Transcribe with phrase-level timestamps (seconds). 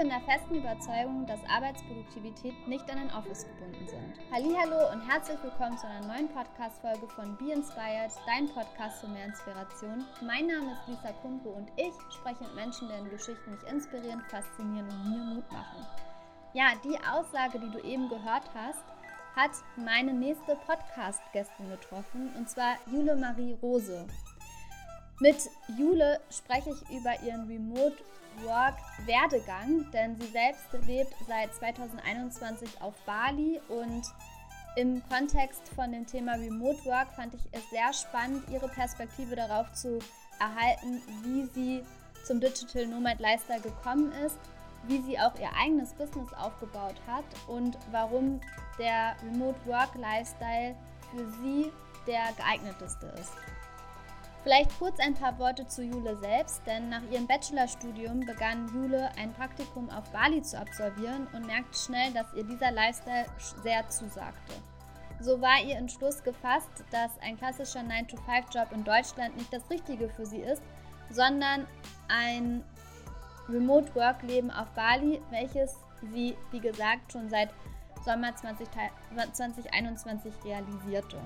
[0.00, 4.18] Bin der festen Überzeugung, dass Arbeitsproduktivität nicht an ein Office gebunden sind.
[4.32, 9.26] Hallo und herzlich willkommen zu einer neuen Podcast-Folge von Be Inspired, dein Podcast für mehr
[9.26, 10.06] Inspiration.
[10.22, 14.88] Mein Name ist Lisa Kumpe und ich spreche mit Menschen, deren Geschichten mich inspirieren, faszinieren
[14.88, 15.86] und mir Mut machen.
[16.54, 18.82] Ja, die Aussage, die du eben gehört hast,
[19.36, 24.06] hat meine nächste Podcast-Gästin getroffen, und zwar Jule Marie Rose.
[25.20, 27.96] Mit Jule spreche ich über ihren Remote
[28.42, 34.02] Work-Werdegang, denn sie selbst lebt seit 2021 auf Bali und
[34.76, 39.70] im Kontext von dem Thema Remote Work fand ich es sehr spannend, ihre Perspektive darauf
[39.74, 39.98] zu
[40.38, 41.84] erhalten, wie sie
[42.24, 44.38] zum Digital Nomad Lifestyle gekommen ist,
[44.84, 48.40] wie sie auch ihr eigenes Business aufgebaut hat und warum
[48.78, 50.74] der Remote Work Lifestyle
[51.10, 51.70] für sie
[52.06, 53.32] der geeigneteste ist.
[54.42, 59.34] Vielleicht kurz ein paar Worte zu Jule selbst, denn nach ihrem Bachelorstudium begann Jule ein
[59.34, 63.26] Praktikum auf Bali zu absolvieren und merkte schnell, dass ihr dieser Lifestyle
[63.62, 64.54] sehr zusagte.
[65.20, 70.24] So war ihr Entschluss gefasst, dass ein klassischer 9-to-5-Job in Deutschland nicht das Richtige für
[70.24, 70.62] sie ist,
[71.10, 71.66] sondern
[72.08, 72.64] ein
[73.50, 75.76] Remote-Work-Leben auf Bali, welches
[76.14, 77.50] sie, wie gesagt, schon seit
[78.04, 81.18] Sommer 2021 realisierte.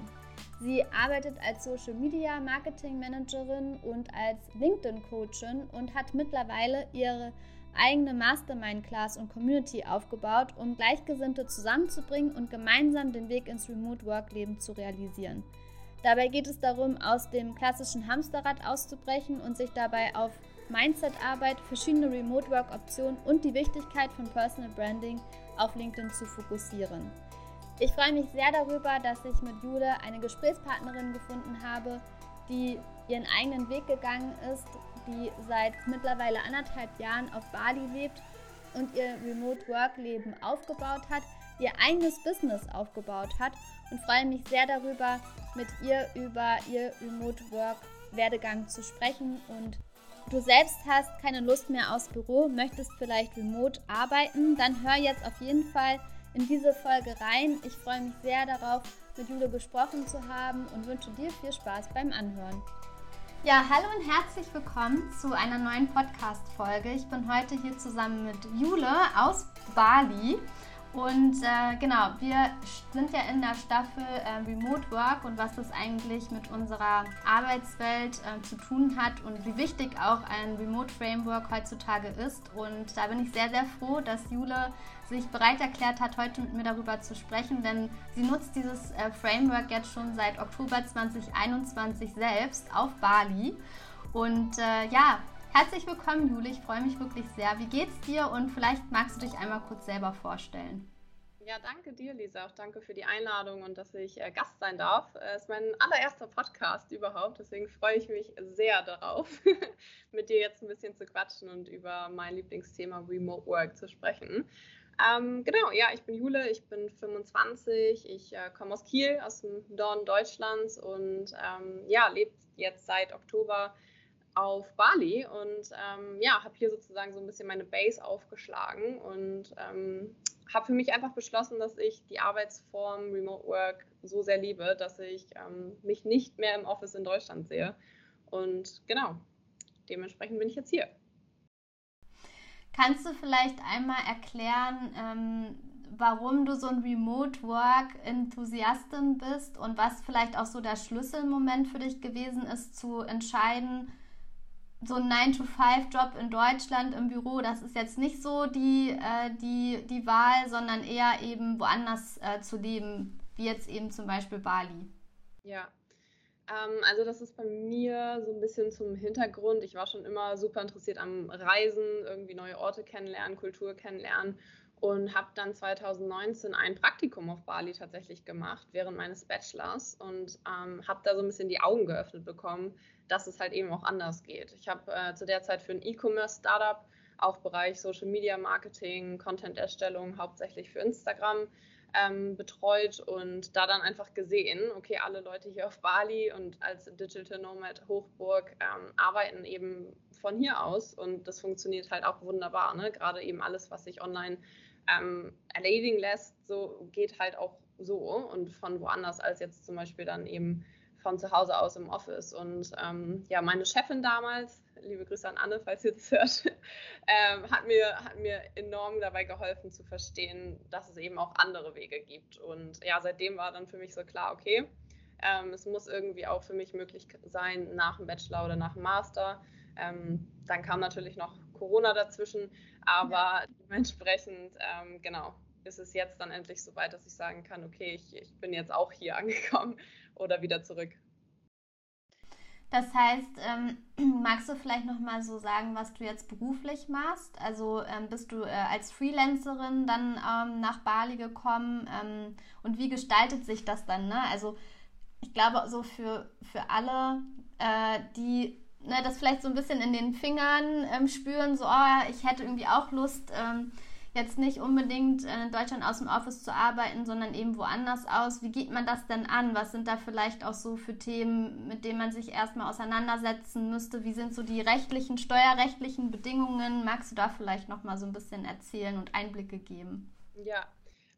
[0.60, 7.32] Sie arbeitet als Social Media Marketing Managerin und als LinkedIn Coachin und hat mittlerweile ihre
[7.76, 14.06] eigene Mastermind Class und Community aufgebaut, um Gleichgesinnte zusammenzubringen und gemeinsam den Weg ins Remote
[14.06, 15.42] Work Leben zu realisieren.
[16.02, 20.32] Dabei geht es darum, aus dem klassischen Hamsterrad auszubrechen und sich dabei auf
[20.68, 25.20] Mindset-Arbeit, verschiedene Remote Work-Optionen und die Wichtigkeit von Personal Branding
[25.58, 27.10] auf LinkedIn zu fokussieren.
[27.80, 32.00] Ich freue mich sehr darüber, dass ich mit Jule eine Gesprächspartnerin gefunden habe,
[32.48, 32.78] die
[33.08, 34.66] ihren eigenen Weg gegangen ist,
[35.06, 38.22] die seit mittlerweile anderthalb Jahren auf Bali lebt
[38.74, 41.22] und ihr Remote Work Leben aufgebaut hat,
[41.58, 43.52] ihr eigenes Business aufgebaut hat
[43.90, 45.20] und freue mich sehr darüber,
[45.54, 47.78] mit ihr über ihr Remote Work
[48.12, 49.78] Werdegang zu sprechen und
[50.30, 55.24] du selbst hast keine Lust mehr aufs Büro, möchtest vielleicht remote arbeiten, dann hör jetzt
[55.24, 56.00] auf jeden Fall
[56.34, 57.58] in diese Folge rein.
[57.64, 58.82] Ich freue mich sehr darauf,
[59.16, 62.60] mit Jule gesprochen zu haben und wünsche dir viel Spaß beim Anhören.
[63.44, 66.92] Ja, hallo und herzlich willkommen zu einer neuen Podcast-Folge.
[66.92, 70.38] Ich bin heute hier zusammen mit Jule aus Bali.
[70.94, 72.50] Und äh, genau, wir
[72.92, 78.20] sind ja in der Staffel äh, Remote Work und was das eigentlich mit unserer Arbeitswelt
[78.20, 82.42] äh, zu tun hat und wie wichtig auch ein Remote Framework heutzutage ist.
[82.54, 84.72] Und da bin ich sehr, sehr froh, dass Jule
[85.08, 89.10] sich bereit erklärt hat, heute mit mir darüber zu sprechen, denn sie nutzt dieses äh,
[89.10, 93.56] Framework jetzt schon seit Oktober 2021 selbst auf Bali.
[94.12, 95.18] Und äh, ja,
[95.56, 96.48] Herzlich willkommen, Jule.
[96.48, 97.56] Ich freue mich wirklich sehr.
[97.60, 98.28] Wie geht's dir?
[98.28, 100.90] Und vielleicht magst du dich einmal kurz selber vorstellen.
[101.46, 102.44] Ja, danke dir, Lisa.
[102.44, 105.14] Auch danke für die Einladung und dass ich äh, Gast sein darf.
[105.14, 107.38] Es ist mein allererster Podcast überhaupt.
[107.38, 109.28] Deswegen freue ich mich sehr darauf,
[110.10, 114.50] mit dir jetzt ein bisschen zu quatschen und über mein Lieblingsthema Remote Work zu sprechen.
[115.08, 119.42] Ähm, genau, ja, ich bin Jule, ich bin 25, ich äh, komme aus Kiel, aus
[119.42, 123.72] dem Norden Deutschlands und ähm, ja, lebe jetzt seit Oktober
[124.34, 129.54] auf Bali und ähm, ja, habe hier sozusagen so ein bisschen meine Base aufgeschlagen und
[129.56, 130.16] ähm,
[130.52, 134.98] habe für mich einfach beschlossen, dass ich die Arbeitsform Remote Work so sehr liebe, dass
[134.98, 137.74] ich ähm, mich nicht mehr im Office in Deutschland sehe.
[138.26, 139.16] Und genau,
[139.88, 140.88] dementsprechend bin ich jetzt hier.
[142.76, 145.56] Kannst du vielleicht einmal erklären, ähm,
[145.96, 151.78] warum du so ein Remote Work-Enthusiastin bist und was vielleicht auch so der Schlüsselmoment für
[151.78, 153.92] dich gewesen ist, zu entscheiden,
[154.88, 159.86] so ein 9-to-5-Job in Deutschland im Büro, das ist jetzt nicht so die, äh, die,
[159.86, 164.88] die Wahl, sondern eher eben woanders äh, zu leben, wie jetzt eben zum Beispiel Bali.
[165.42, 165.68] Ja,
[166.48, 169.64] ähm, also das ist bei mir so ein bisschen zum Hintergrund.
[169.64, 174.38] Ich war schon immer super interessiert am Reisen, irgendwie neue Orte kennenlernen, Kultur kennenlernen
[174.80, 180.86] und habe dann 2019 ein Praktikum auf Bali tatsächlich gemacht während meines Bachelors und ähm,
[180.86, 182.74] habe da so ein bisschen die Augen geöffnet bekommen,
[183.08, 184.52] dass es halt eben auch anders geht.
[184.58, 186.84] Ich habe äh, zu der Zeit für ein E-Commerce-Startup
[187.18, 191.48] auch Bereich Social Media Marketing, Content-Erstellung, hauptsächlich für Instagram
[191.94, 196.84] ähm, betreut und da dann einfach gesehen, okay, alle Leute hier auf Bali und als
[196.96, 202.74] Digital Nomad Hochburg ähm, arbeiten eben von hier aus und das funktioniert halt auch wunderbar.
[202.74, 202.90] Ne?
[202.90, 204.38] Gerade eben alles, was sich online
[204.88, 210.04] ähm, erledigen lässt, so geht halt auch so und von woanders als jetzt zum Beispiel
[210.04, 210.64] dann eben
[211.04, 212.32] von zu Hause aus im Office.
[212.32, 216.44] Und ähm, ja, meine Chefin damals, liebe Grüße an Anne, falls ihr das hört,
[217.06, 221.74] ähm, hat, mir, hat mir enorm dabei geholfen zu verstehen, dass es eben auch andere
[221.76, 222.38] Wege gibt.
[222.38, 224.66] Und ja, seitdem war dann für mich so klar, okay,
[225.22, 228.82] ähm, es muss irgendwie auch für mich möglich sein, nach dem Bachelor oder nach dem
[228.82, 229.42] Master.
[229.76, 232.50] Ähm, dann kam natürlich noch Corona dazwischen,
[232.86, 233.44] aber ja.
[233.60, 235.34] dementsprechend, ähm, genau,
[235.64, 238.54] ist es jetzt dann endlich so weit, dass ich sagen kann, okay, ich, ich bin
[238.54, 239.78] jetzt auch hier angekommen
[240.16, 240.90] oder wieder zurück.
[242.70, 243.78] Das heißt, ähm,
[244.22, 247.40] magst du vielleicht noch mal so sagen, was du jetzt beruflich machst?
[247.40, 252.88] Also ähm, bist du äh, als Freelancerin dann ähm, nach Bali gekommen ähm, und wie
[252.88, 254.08] gestaltet sich das dann?
[254.08, 254.20] Ne?
[254.30, 254.56] Also
[255.20, 257.22] ich glaube, so für, für alle,
[257.58, 262.10] äh, die ne, das vielleicht so ein bisschen in den Fingern ähm, spüren, so, oh,
[262.10, 263.72] ich hätte irgendwie auch Lust, ähm,
[264.14, 268.42] jetzt nicht unbedingt in Deutschland aus dem Office zu arbeiten, sondern eben woanders aus.
[268.42, 269.54] Wie geht man das denn an?
[269.54, 274.04] Was sind da vielleicht auch so für Themen, mit denen man sich erstmal auseinandersetzen müsste?
[274.04, 276.84] Wie sind so die rechtlichen, steuerrechtlichen Bedingungen?
[276.84, 280.12] Magst du da vielleicht noch mal so ein bisschen erzählen und Einblicke geben?
[280.44, 280.64] Ja,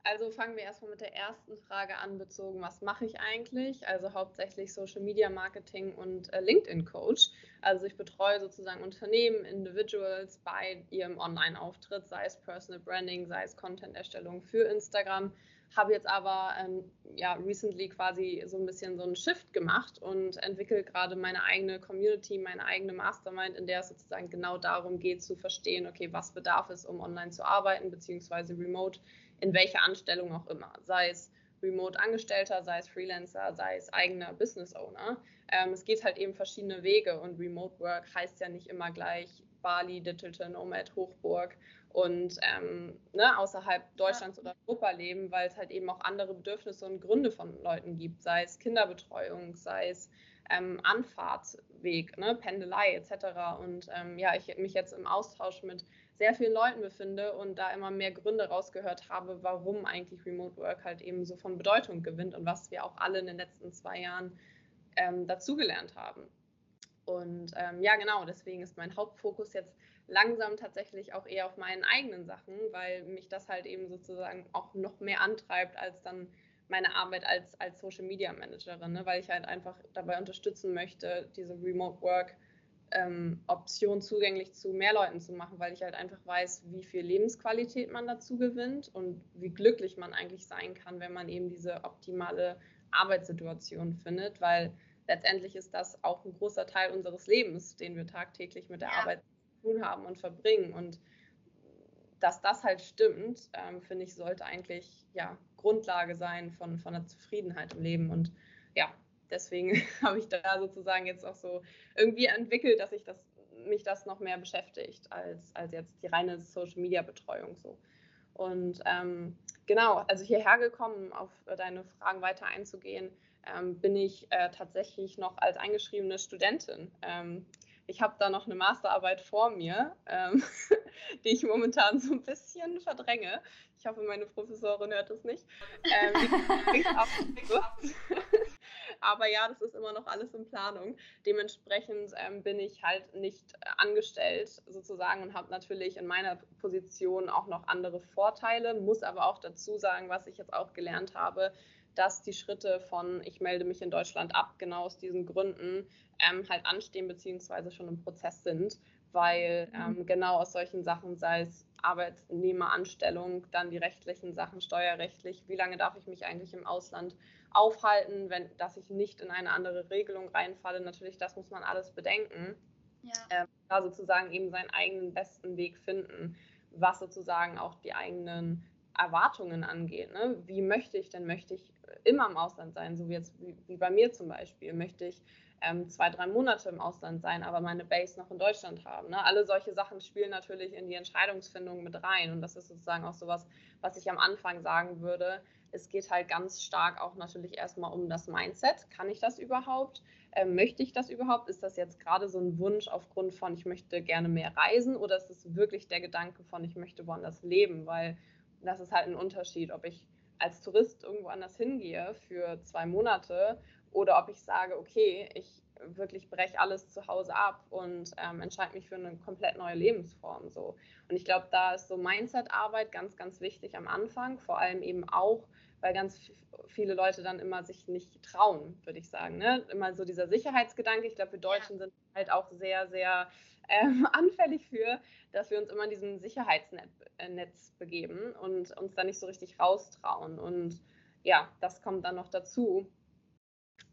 [0.06, 3.86] also fangen wir erstmal mit der ersten Frage an, bezogen, was mache ich eigentlich?
[3.88, 7.30] Also hauptsächlich Social Media Marketing und äh, LinkedIn Coach.
[7.60, 13.56] Also ich betreue sozusagen Unternehmen, Individuals bei ihrem Online-Auftritt, sei es Personal Branding, sei es
[13.56, 15.32] Content-Erstellung für Instagram.
[15.74, 16.84] Habe jetzt aber ähm,
[17.16, 21.80] ja recently quasi so ein bisschen so einen Shift gemacht und entwickle gerade meine eigene
[21.80, 26.32] Community, meine eigene Mastermind, in der es sozusagen genau darum geht zu verstehen, okay, was
[26.32, 29.00] bedarf es, um online zu arbeiten, beziehungsweise remote
[29.40, 31.30] in welcher Anstellung auch immer, sei es
[31.62, 35.16] Remote-Angestellter, sei es Freelancer, sei es eigener Business Owner.
[35.50, 39.42] Ähm, es geht halt eben verschiedene Wege und Remote Work heißt ja nicht immer gleich
[39.62, 41.56] Bali, Digital Nomad, Hochburg
[41.90, 44.42] und ähm, ne, außerhalb Deutschlands ja.
[44.42, 48.22] oder Europa leben, weil es halt eben auch andere Bedürfnisse und Gründe von Leuten gibt,
[48.22, 50.10] sei es Kinderbetreuung, sei es
[50.50, 53.58] ähm, Anfahrtsweg, ne, Pendelei etc.
[53.58, 55.84] Und ähm, ja, ich mich jetzt im Austausch mit
[56.18, 60.84] sehr vielen Leuten befinde und da immer mehr Gründe rausgehört habe, warum eigentlich Remote Work
[60.84, 64.00] halt eben so von Bedeutung gewinnt und was wir auch alle in den letzten zwei
[64.00, 64.38] Jahren
[64.96, 66.22] ähm, dazugelernt haben.
[67.04, 69.76] Und ähm, ja, genau, deswegen ist mein Hauptfokus jetzt
[70.08, 74.74] langsam tatsächlich auch eher auf meinen eigenen Sachen, weil mich das halt eben sozusagen auch
[74.74, 76.28] noch mehr antreibt als dann
[76.68, 79.06] meine Arbeit als, als Social Media Managerin, ne?
[79.06, 82.36] weil ich halt einfach dabei unterstützen möchte, diese Remote Work
[82.92, 87.02] ähm, Option zugänglich zu mehr Leuten zu machen, weil ich halt einfach weiß, wie viel
[87.02, 91.84] Lebensqualität man dazu gewinnt und wie glücklich man eigentlich sein kann, wenn man eben diese
[91.84, 92.58] optimale
[92.92, 94.72] Arbeitssituation findet, weil
[95.08, 99.00] letztendlich ist das auch ein großer Teil unseres Lebens, den wir tagtäglich mit der ja.
[99.00, 100.72] Arbeit zu tun haben und verbringen.
[100.72, 101.00] Und
[102.20, 107.04] dass das halt stimmt, ähm, finde ich, sollte eigentlich ja Grundlage sein von, von der
[107.04, 108.10] Zufriedenheit im Leben.
[108.10, 108.32] Und
[108.74, 108.92] ja,
[109.30, 111.62] deswegen habe ich da sozusagen jetzt auch so
[111.96, 113.18] irgendwie entwickelt, dass ich das,
[113.66, 117.78] mich das noch mehr beschäftigt als, als jetzt die reine Social Media Betreuung so.
[118.34, 123.10] Und ähm, genau, also hierher gekommen, auf deine Fragen weiter einzugehen,
[123.46, 126.90] ähm, bin ich äh, tatsächlich noch als eingeschriebene Studentin.
[127.02, 127.46] Ähm,
[127.86, 130.42] ich habe da noch eine Masterarbeit vor mir, ähm,
[131.24, 133.40] die ich momentan so ein bisschen verdränge.
[133.78, 135.46] Ich hoffe, meine Professorin hört es nicht.
[135.84, 136.14] Ähm,
[139.00, 140.96] Aber ja, das ist immer noch alles in Planung.
[141.24, 147.28] Dementsprechend ähm, bin ich halt nicht äh, angestellt sozusagen und habe natürlich in meiner Position
[147.28, 151.52] auch noch andere Vorteile, muss aber auch dazu sagen, was ich jetzt auch gelernt habe,
[151.96, 155.86] dass die Schritte von ich melde mich in Deutschland ab, genau aus diesen Gründen
[156.20, 158.78] ähm, halt anstehen beziehungsweise schon im Prozess sind,
[159.12, 159.98] weil mhm.
[159.98, 165.76] ähm, genau aus solchen Sachen, sei es Arbeitnehmeranstellung, dann die rechtlichen Sachen, steuerrechtlich, wie lange
[165.76, 167.16] darf ich mich eigentlich im Ausland
[167.52, 170.80] aufhalten, wenn, dass ich nicht in eine andere Regelung reinfalle.
[170.80, 172.56] Natürlich, das muss man alles bedenken.
[173.02, 173.12] Ja.
[173.30, 176.36] Äh, da sozusagen eben seinen eigenen besten Weg finden,
[176.72, 178.66] was sozusagen auch die eigenen
[178.98, 180.12] Erwartungen angeht.
[180.12, 180.42] Ne?
[180.46, 181.26] Wie möchte ich denn?
[181.26, 181.72] Möchte ich
[182.04, 184.72] immer im Ausland sein, so wie jetzt wie, wie bei mir zum Beispiel?
[184.72, 185.22] Möchte ich
[185.62, 189.10] ähm, zwei, drei Monate im Ausland sein, aber meine Base noch in Deutschland haben.
[189.10, 189.24] Ne?
[189.24, 192.32] Alle solche Sachen spielen natürlich in die Entscheidungsfindung mit rein.
[192.32, 193.46] Und das ist sozusagen auch sowas,
[193.80, 195.40] was ich am Anfang sagen würde.
[195.72, 198.88] Es geht halt ganz stark auch natürlich erstmal um das Mindset.
[198.90, 200.02] Kann ich das überhaupt?
[200.32, 201.48] Ähm, möchte ich das überhaupt?
[201.48, 205.16] Ist das jetzt gerade so ein Wunsch aufgrund von, ich möchte gerne mehr reisen oder
[205.16, 207.86] ist es wirklich der Gedanke von, ich möchte woanders leben?
[207.86, 208.16] Weil
[208.62, 210.04] das ist halt ein Unterschied, ob ich
[210.38, 213.58] als Tourist irgendwo anders hingehe für zwei Monate
[213.92, 218.74] oder ob ich sage, okay, ich wirklich breche alles zu Hause ab und ähm, entscheide
[218.74, 220.50] mich für eine komplett neue Lebensform.
[220.50, 220.74] So.
[221.08, 225.08] Und ich glaube, da ist so Mindset-Arbeit ganz, ganz wichtig am Anfang, vor allem eben
[225.08, 225.46] auch,
[225.80, 226.30] weil ganz
[226.66, 229.38] viele Leute dann immer sich nicht trauen, würde ich sagen.
[229.38, 229.64] Ne?
[229.70, 231.06] Immer so dieser Sicherheitsgedanke.
[231.06, 231.84] Ich glaube, wir Deutschen ja.
[231.84, 233.28] sind halt auch sehr, sehr
[233.68, 235.00] ähm, anfällig für,
[235.32, 237.46] dass wir uns immer in diesem Sicherheitsnetz äh,
[237.78, 240.38] begeben und uns da nicht so richtig raustrauen.
[240.40, 240.82] Und
[241.22, 242.90] ja, das kommt dann noch dazu.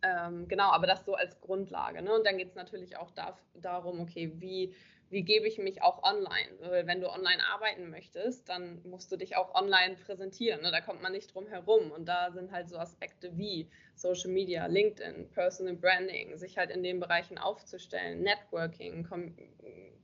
[0.01, 2.01] Ähm, genau, aber das so als Grundlage.
[2.01, 2.13] Ne?
[2.13, 4.75] Und dann geht es natürlich auch da, darum, okay, wie,
[5.13, 6.49] wie gebe ich mich auch online?
[6.59, 10.61] Weil wenn du online arbeiten möchtest, dann musst du dich auch online präsentieren.
[10.61, 10.71] Ne?
[10.71, 11.91] Da kommt man nicht drum herum.
[11.91, 16.83] Und da sind halt so Aspekte wie Social Media, LinkedIn, Personal Branding, sich halt in
[16.83, 19.35] den Bereichen aufzustellen, Networking, kom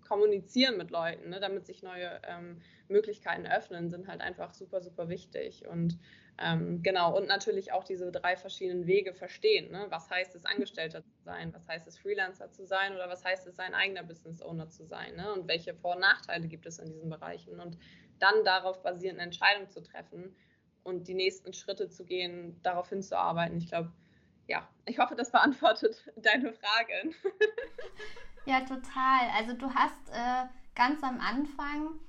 [0.08, 1.40] kommunizieren mit Leuten, ne?
[1.40, 5.68] damit sich neue ähm, Möglichkeiten öffnen, sind halt einfach super, super wichtig.
[5.68, 6.00] Und
[6.42, 9.72] ähm, genau, und natürlich auch diese drei verschiedenen Wege verstehen.
[9.72, 9.88] Ne?
[9.90, 11.54] Was heißt es, Angestellter zu sein?
[11.54, 12.94] Was heißt es, Freelancer zu sein?
[12.94, 15.16] Oder was heißt es, sein eigener Business Owner zu sein?
[15.16, 15.34] Ne?
[15.34, 17.60] Und welche Vor- und Nachteile gibt es in diesen Bereichen?
[17.60, 17.78] Und
[18.20, 20.36] dann darauf basierend eine Entscheidung zu treffen
[20.84, 23.58] und die nächsten Schritte zu gehen, darauf hinzuarbeiten.
[23.58, 23.92] Ich glaube,
[24.48, 27.16] ja, ich hoffe, das beantwortet deine Frage.
[28.46, 29.30] ja, total.
[29.38, 32.00] Also du hast äh, ganz am Anfang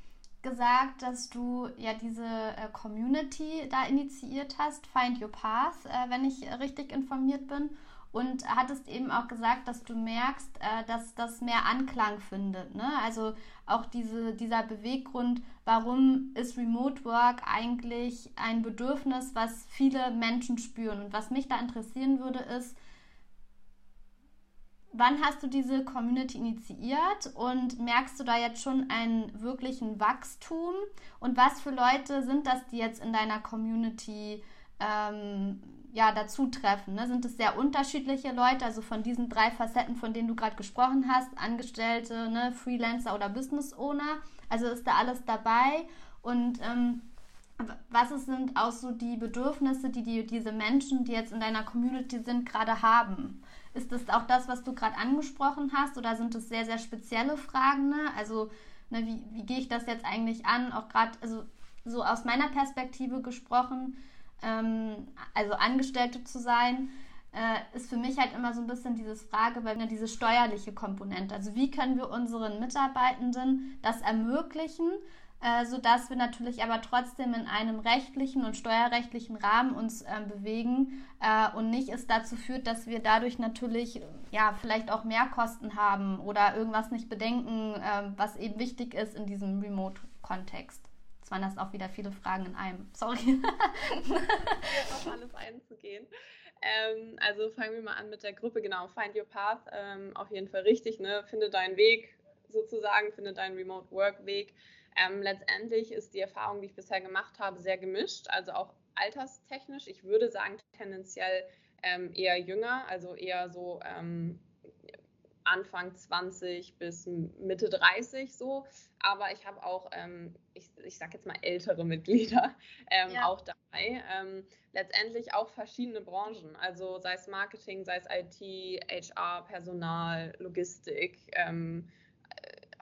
[0.42, 6.24] gesagt, dass du ja diese äh, Community da initiiert hast, Find Your Path, äh, wenn
[6.24, 7.70] ich richtig informiert bin.
[8.12, 12.74] Und hattest eben auch gesagt, dass du merkst, äh, dass das mehr Anklang findet.
[12.74, 12.90] Ne?
[13.04, 13.34] Also
[13.66, 21.02] auch diese, dieser Beweggrund, warum ist Remote Work eigentlich ein Bedürfnis, was viele Menschen spüren.
[21.02, 22.76] Und was mich da interessieren würde, ist,
[24.92, 30.74] Wann hast du diese Community initiiert und merkst du da jetzt schon einen wirklichen Wachstum?
[31.20, 34.42] Und was für Leute sind das, die jetzt in deiner Community
[34.80, 36.96] ähm, ja, dazu treffen?
[36.96, 37.06] Ne?
[37.06, 41.06] Sind es sehr unterschiedliche Leute, also von diesen drei Facetten, von denen du gerade gesprochen
[41.08, 44.18] hast, Angestellte, ne, Freelancer oder Business Owner?
[44.48, 45.86] Also ist da alles dabei?
[46.22, 47.02] Und ähm,
[47.90, 52.18] was sind auch so die Bedürfnisse, die, die diese Menschen, die jetzt in deiner Community
[52.20, 53.42] sind, gerade haben?
[53.74, 57.36] Ist das auch das, was du gerade angesprochen hast, oder sind es sehr, sehr spezielle
[57.36, 57.88] Fragen?
[57.90, 58.10] Ne?
[58.16, 58.50] Also,
[58.90, 60.72] ne, wie, wie gehe ich das jetzt eigentlich an?
[60.72, 61.44] Auch gerade, also
[61.84, 63.96] so aus meiner Perspektive gesprochen,
[64.42, 66.90] ähm, also Angestellte zu sein,
[67.32, 70.72] äh, ist für mich halt immer so ein bisschen dieses Frage, weil ne, diese steuerliche
[70.72, 71.34] Komponente.
[71.34, 74.90] Also wie können wir unseren Mitarbeitenden das ermöglichen,
[75.42, 81.06] äh, sodass wir natürlich aber trotzdem in einem rechtlichen und steuerrechtlichen Rahmen uns äh, bewegen
[81.20, 86.20] äh, und nicht es dazu führt, dass wir dadurch natürlich ja vielleicht auch Mehrkosten haben
[86.20, 90.82] oder irgendwas nicht bedenken, äh, was eben wichtig ist in diesem Remote-Kontext.
[91.20, 92.90] Jetzt waren das auch wieder viele Fragen in einem.
[92.94, 93.16] Sorry.
[94.90, 96.06] auf alles einzugehen.
[96.62, 100.30] Ähm, also fangen wir mal an mit der Gruppe, genau, Find Your Path, ähm, auf
[100.30, 101.24] jeden Fall richtig, ne?
[101.30, 102.14] finde deinen Weg
[102.50, 104.54] sozusagen, finde deinen Remote Work Weg.
[104.96, 109.86] Ähm, letztendlich ist die Erfahrung, die ich bisher gemacht habe, sehr gemischt, also auch alterstechnisch.
[109.86, 111.44] Ich würde sagen, tendenziell
[111.82, 114.38] ähm, eher jünger, also eher so ähm,
[115.44, 118.66] Anfang 20 bis Mitte 30 so.
[119.00, 122.54] Aber ich habe auch, ähm, ich, ich sage jetzt mal ältere Mitglieder
[122.90, 123.26] ähm, ja.
[123.26, 124.02] auch dabei.
[124.14, 128.84] Ähm, letztendlich auch verschiedene Branchen, also sei es Marketing, sei es IT,
[129.16, 131.18] HR, Personal, Logistik.
[131.32, 131.88] Ähm,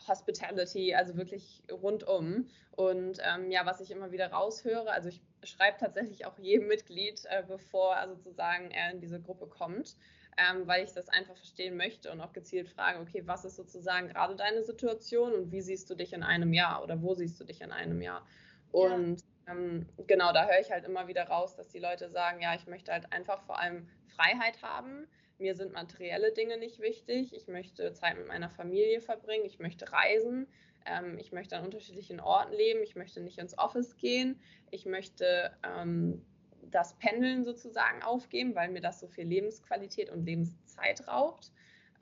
[0.08, 2.48] Hospitality, also wirklich rundum.
[2.72, 7.24] Und ähm, ja, was ich immer wieder raushöre, also ich schreibe tatsächlich auch jedem Mitglied,
[7.28, 9.96] äh, bevor er sozusagen er in diese Gruppe kommt,
[10.36, 14.08] ähm, weil ich das einfach verstehen möchte und auch gezielt frage, okay, was ist sozusagen
[14.08, 17.44] gerade deine Situation und wie siehst du dich in einem Jahr oder wo siehst du
[17.44, 18.24] dich in einem Jahr?
[18.70, 19.52] Und ja.
[19.54, 22.66] ähm, genau, da höre ich halt immer wieder raus, dass die Leute sagen, ja, ich
[22.66, 27.34] möchte halt einfach vor allem Freiheit haben mir sind materielle Dinge nicht wichtig.
[27.34, 29.44] Ich möchte Zeit mit meiner Familie verbringen.
[29.44, 30.46] Ich möchte reisen.
[30.84, 32.82] Ähm, ich möchte an unterschiedlichen Orten leben.
[32.82, 34.40] Ich möchte nicht ins Office gehen.
[34.70, 36.24] Ich möchte ähm,
[36.62, 41.52] das Pendeln sozusagen aufgeben, weil mir das so viel Lebensqualität und Lebenszeit raubt.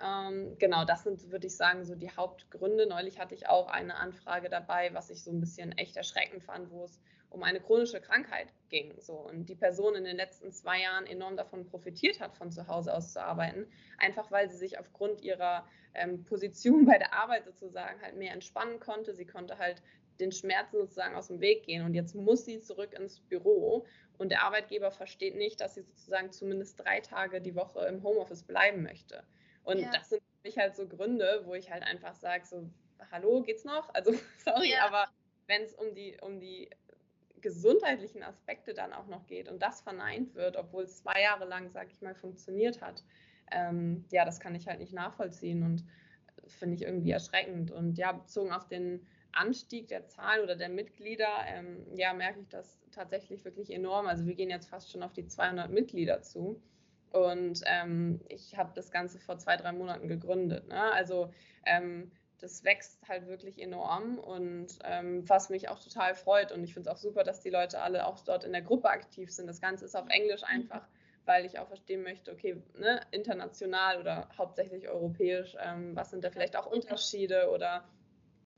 [0.03, 2.87] Ähm, genau, das sind, würde ich sagen, so die Hauptgründe.
[2.87, 6.71] Neulich hatte ich auch eine Anfrage dabei, was ich so ein bisschen echt erschreckend fand,
[6.71, 7.01] wo es
[7.37, 8.95] um eine chronische Krankheit ging.
[8.99, 9.13] So.
[9.13, 12.95] Und die Person in den letzten zwei Jahren enorm davon profitiert hat, von zu Hause
[12.95, 13.67] aus zu arbeiten,
[13.99, 18.81] einfach weil sie sich aufgrund ihrer ähm, Position bei der Arbeit sozusagen halt mehr entspannen
[18.81, 19.15] konnte.
[19.15, 19.83] Sie konnte halt
[20.19, 21.85] den Schmerzen sozusagen aus dem Weg gehen.
[21.85, 23.85] Und jetzt muss sie zurück ins Büro.
[24.17, 28.45] Und der Arbeitgeber versteht nicht, dass sie sozusagen zumindest drei Tage die Woche im Homeoffice
[28.45, 29.25] bleiben möchte.
[29.63, 29.91] Und ja.
[29.93, 32.71] das sind für mich halt so Gründe, wo ich halt einfach sage, so,
[33.13, 33.93] hallo, geht's noch?
[33.93, 34.13] Also,
[34.43, 34.87] sorry, ja.
[34.87, 35.07] aber
[35.49, 36.71] wenn es um die, um die
[37.47, 41.71] gesundheitlichen Aspekte dann auch noch geht und das verneint wird, obwohl es zwei Jahre lang,
[41.71, 43.05] sag ich mal, funktioniert hat,
[43.53, 45.85] ähm, ja, das kann ich halt nicht nachvollziehen und
[46.49, 47.71] finde ich irgendwie erschreckend.
[47.71, 52.49] Und ja, bezogen auf den Anstieg der Zahlen oder der Mitglieder, ähm, ja, merke ich
[52.49, 54.07] das tatsächlich wirklich enorm.
[54.07, 56.61] Also wir gehen jetzt fast schon auf die 200 Mitglieder zu.
[57.13, 60.67] Und ähm, ich habe das Ganze vor zwei, drei Monaten gegründet.
[60.67, 60.93] Ne?
[60.93, 61.33] Also
[61.65, 66.53] ähm, das wächst halt wirklich enorm und ähm, was mich auch total freut.
[66.53, 68.91] Und ich finde es auch super, dass die Leute alle auch dort in der Gruppe
[68.91, 69.47] aktiv sind.
[69.47, 70.49] Das Ganze ist auf Englisch mhm.
[70.49, 70.87] einfach,
[71.25, 76.31] weil ich auch verstehen möchte, okay, ne, international oder hauptsächlich europäisch, ähm, was sind da
[76.31, 77.85] vielleicht auch Unterschiede oder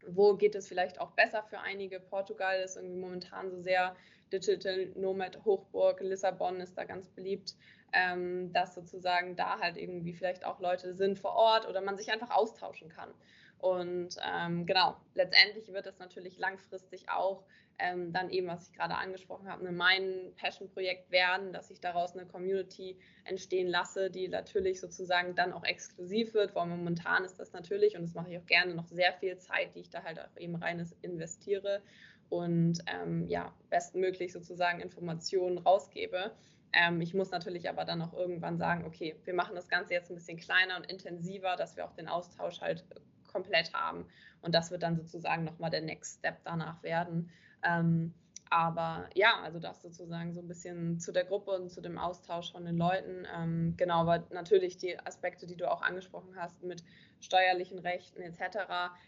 [0.07, 2.01] wo geht es vielleicht auch besser für einige?
[2.01, 3.95] Portugal ist irgendwie momentan so sehr
[4.33, 7.57] Digital Nomad Hochburg, Lissabon ist da ganz beliebt,
[7.93, 12.11] ähm, dass sozusagen da halt irgendwie vielleicht auch Leute sind vor Ort oder man sich
[12.13, 13.13] einfach austauschen kann.
[13.59, 17.45] Und ähm, genau, letztendlich wird es natürlich langfristig auch
[17.79, 22.27] ähm, dann eben, was ich gerade angesprochen habe, mein Passion-Projekt werden, dass ich daraus eine
[22.27, 27.97] Community entstehen lasse, die natürlich sozusagen dann auch exklusiv wird, weil momentan ist das natürlich,
[27.97, 30.37] und das mache ich auch gerne, noch sehr viel Zeit, die ich da halt auch
[30.37, 31.83] eben rein investiere
[32.29, 36.33] und ähm, ja, bestmöglich sozusagen Informationen rausgebe.
[36.73, 40.11] Ähm, ich muss natürlich aber dann auch irgendwann sagen, okay, wir machen das Ganze jetzt
[40.11, 42.85] ein bisschen kleiner und intensiver, dass wir auch den Austausch halt
[43.29, 44.07] komplett haben.
[44.41, 47.31] Und das wird dann sozusagen nochmal der Next Step danach werden.
[47.63, 48.15] Ähm,
[48.51, 52.53] aber ja, also das sozusagen so ein bisschen zu der Gruppe und zu dem Austausch
[52.53, 53.27] von den Leuten.
[53.37, 56.83] Ähm, genau, aber natürlich die Aspekte, die du auch angesprochen hast mit
[57.21, 58.59] steuerlichen Rechten etc.,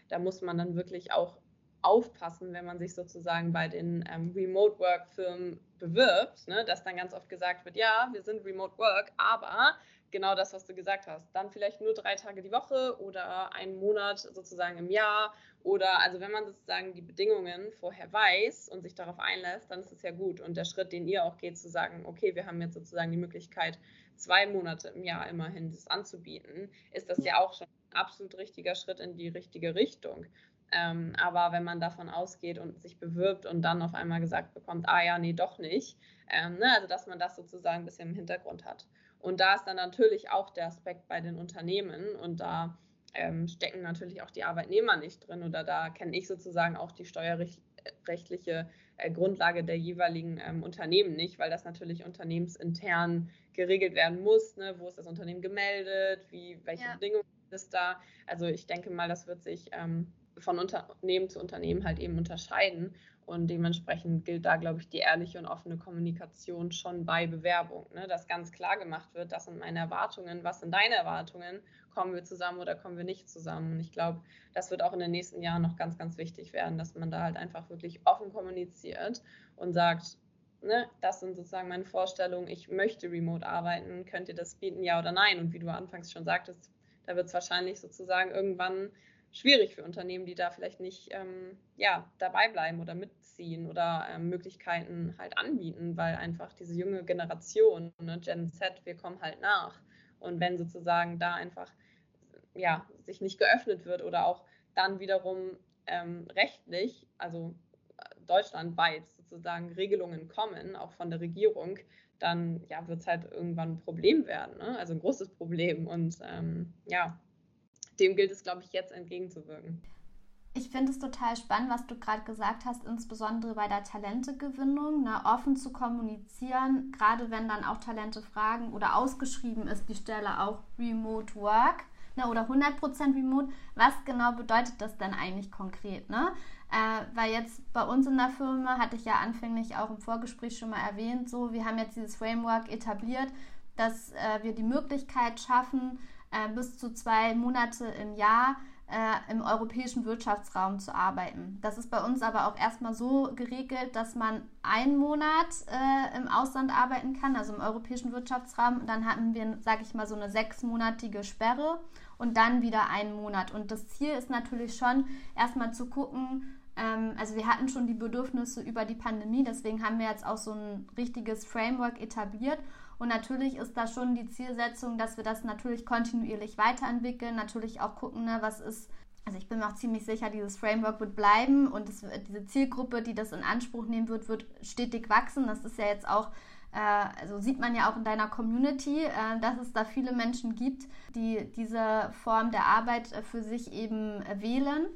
[0.09, 1.37] da muss man dann wirklich auch
[1.81, 6.95] aufpassen, wenn man sich sozusagen bei den ähm, Remote Work Firmen bewirbt, ne, dass dann
[6.95, 9.75] ganz oft gesagt wird, ja, wir sind Remote Work, aber
[10.11, 11.33] genau das, was du gesagt hast.
[11.33, 15.33] Dann vielleicht nur drei Tage die Woche oder einen Monat sozusagen im Jahr.
[15.63, 19.91] Oder also wenn man sozusagen die Bedingungen vorher weiß und sich darauf einlässt, dann ist
[19.91, 20.41] es ja gut.
[20.41, 23.17] Und der Schritt, den ihr auch geht, zu sagen, okay, wir haben jetzt sozusagen die
[23.17, 23.77] Möglichkeit,
[24.15, 28.75] zwei Monate im Jahr immerhin das anzubieten, ist das ja auch schon ein absolut richtiger
[28.75, 30.25] Schritt in die richtige Richtung.
[30.71, 34.87] Ähm, aber wenn man davon ausgeht und sich bewirbt und dann auf einmal gesagt bekommt,
[34.87, 35.97] ah ja, nee, doch nicht,
[36.29, 38.85] ähm, ne, also dass man das sozusagen ein bisschen im Hintergrund hat.
[39.21, 42.77] Und da ist dann natürlich auch der Aspekt bei den Unternehmen und da
[43.13, 47.05] ähm, stecken natürlich auch die Arbeitnehmer nicht drin oder da kenne ich sozusagen auch die
[47.05, 54.55] steuerrechtliche äh, Grundlage der jeweiligen ähm, Unternehmen nicht, weil das natürlich unternehmensintern geregelt werden muss.
[54.57, 54.75] Ne?
[54.77, 56.25] Wo ist das Unternehmen gemeldet?
[56.29, 56.93] Wie, welche ja.
[56.93, 57.99] Bedingungen ist da?
[58.27, 62.95] Also ich denke mal, das wird sich ähm, von Unternehmen zu Unternehmen halt eben unterscheiden.
[63.31, 68.05] Und dementsprechend gilt da, glaube ich, die ehrliche und offene Kommunikation schon bei Bewerbung, ne?
[68.07, 71.61] dass ganz klar gemacht wird, das sind meine Erwartungen, was sind deine Erwartungen,
[71.93, 73.71] kommen wir zusammen oder kommen wir nicht zusammen.
[73.73, 74.19] Und ich glaube,
[74.53, 77.23] das wird auch in den nächsten Jahren noch ganz, ganz wichtig werden, dass man da
[77.23, 79.23] halt einfach wirklich offen kommuniziert
[79.55, 80.17] und sagt,
[80.61, 84.99] ne, das sind sozusagen meine Vorstellungen, ich möchte remote arbeiten, könnt ihr das bieten, ja
[84.99, 85.39] oder nein?
[85.39, 86.69] Und wie du anfangs schon sagtest,
[87.05, 88.89] da wird es wahrscheinlich sozusagen irgendwann
[89.31, 94.29] schwierig für Unternehmen, die da vielleicht nicht ähm, ja, dabei bleiben oder mitziehen oder ähm,
[94.29, 99.79] Möglichkeiten halt anbieten, weil einfach diese junge Generation, ne, Gen Z, wir kommen halt nach.
[100.19, 101.71] Und wenn sozusagen da einfach
[102.53, 104.43] ja, sich nicht geöffnet wird oder auch
[104.75, 107.55] dann wiederum ähm, rechtlich, also
[108.27, 111.79] deutschlandweit sozusagen Regelungen kommen, auch von der Regierung,
[112.19, 114.77] dann ja, wird es halt irgendwann ein Problem werden, ne?
[114.77, 115.87] also ein großes Problem.
[115.87, 117.19] Und ähm, ja,
[117.99, 119.81] dem gilt es, glaube ich, jetzt entgegenzuwirken.
[120.53, 125.21] Ich finde es total spannend, was du gerade gesagt hast, insbesondere bei der Talentegewinnung, ne,
[125.23, 130.59] offen zu kommunizieren, gerade wenn dann auch Talente fragen oder ausgeschrieben ist die Stelle auch
[130.77, 131.85] Remote Work
[132.17, 133.47] ne, oder 100% Remote.
[133.75, 136.09] Was genau bedeutet das denn eigentlich konkret?
[136.09, 136.33] Ne?
[136.69, 140.57] Äh, weil jetzt bei uns in der Firma, hatte ich ja anfänglich auch im Vorgespräch
[140.57, 143.27] schon mal erwähnt, so, wir haben jetzt dieses Framework etabliert,
[143.77, 145.97] dass äh, wir die Möglichkeit schaffen,
[146.31, 148.55] äh, bis zu zwei Monate im Jahr
[148.91, 151.57] äh, im europäischen Wirtschaftsraum zu arbeiten.
[151.61, 156.27] Das ist bei uns aber auch erstmal so geregelt, dass man einen Monat äh, im
[156.27, 158.85] Ausland arbeiten kann, also im europäischen Wirtschaftsraum.
[158.85, 161.79] Dann hatten wir, sage ich mal, so eine sechsmonatige Sperre
[162.17, 163.53] und dann wieder einen Monat.
[163.53, 167.93] Und das Ziel ist natürlich schon, erstmal zu gucken, ähm, also wir hatten schon die
[167.93, 172.59] Bedürfnisse über die Pandemie, deswegen haben wir jetzt auch so ein richtiges Framework etabliert
[172.99, 177.95] und natürlich ist da schon die Zielsetzung, dass wir das natürlich kontinuierlich weiterentwickeln, natürlich auch
[177.95, 178.89] gucken, ne, was ist
[179.25, 183.01] also ich bin mir auch ziemlich sicher, dieses Framework wird bleiben und das, diese Zielgruppe,
[183.01, 185.47] die das in Anspruch nehmen wird, wird stetig wachsen.
[185.47, 186.29] Das ist ja jetzt auch,
[186.73, 190.55] äh, also sieht man ja auch in deiner Community, äh, dass es da viele Menschen
[190.55, 194.87] gibt, die diese Form der Arbeit äh, für sich eben wählen.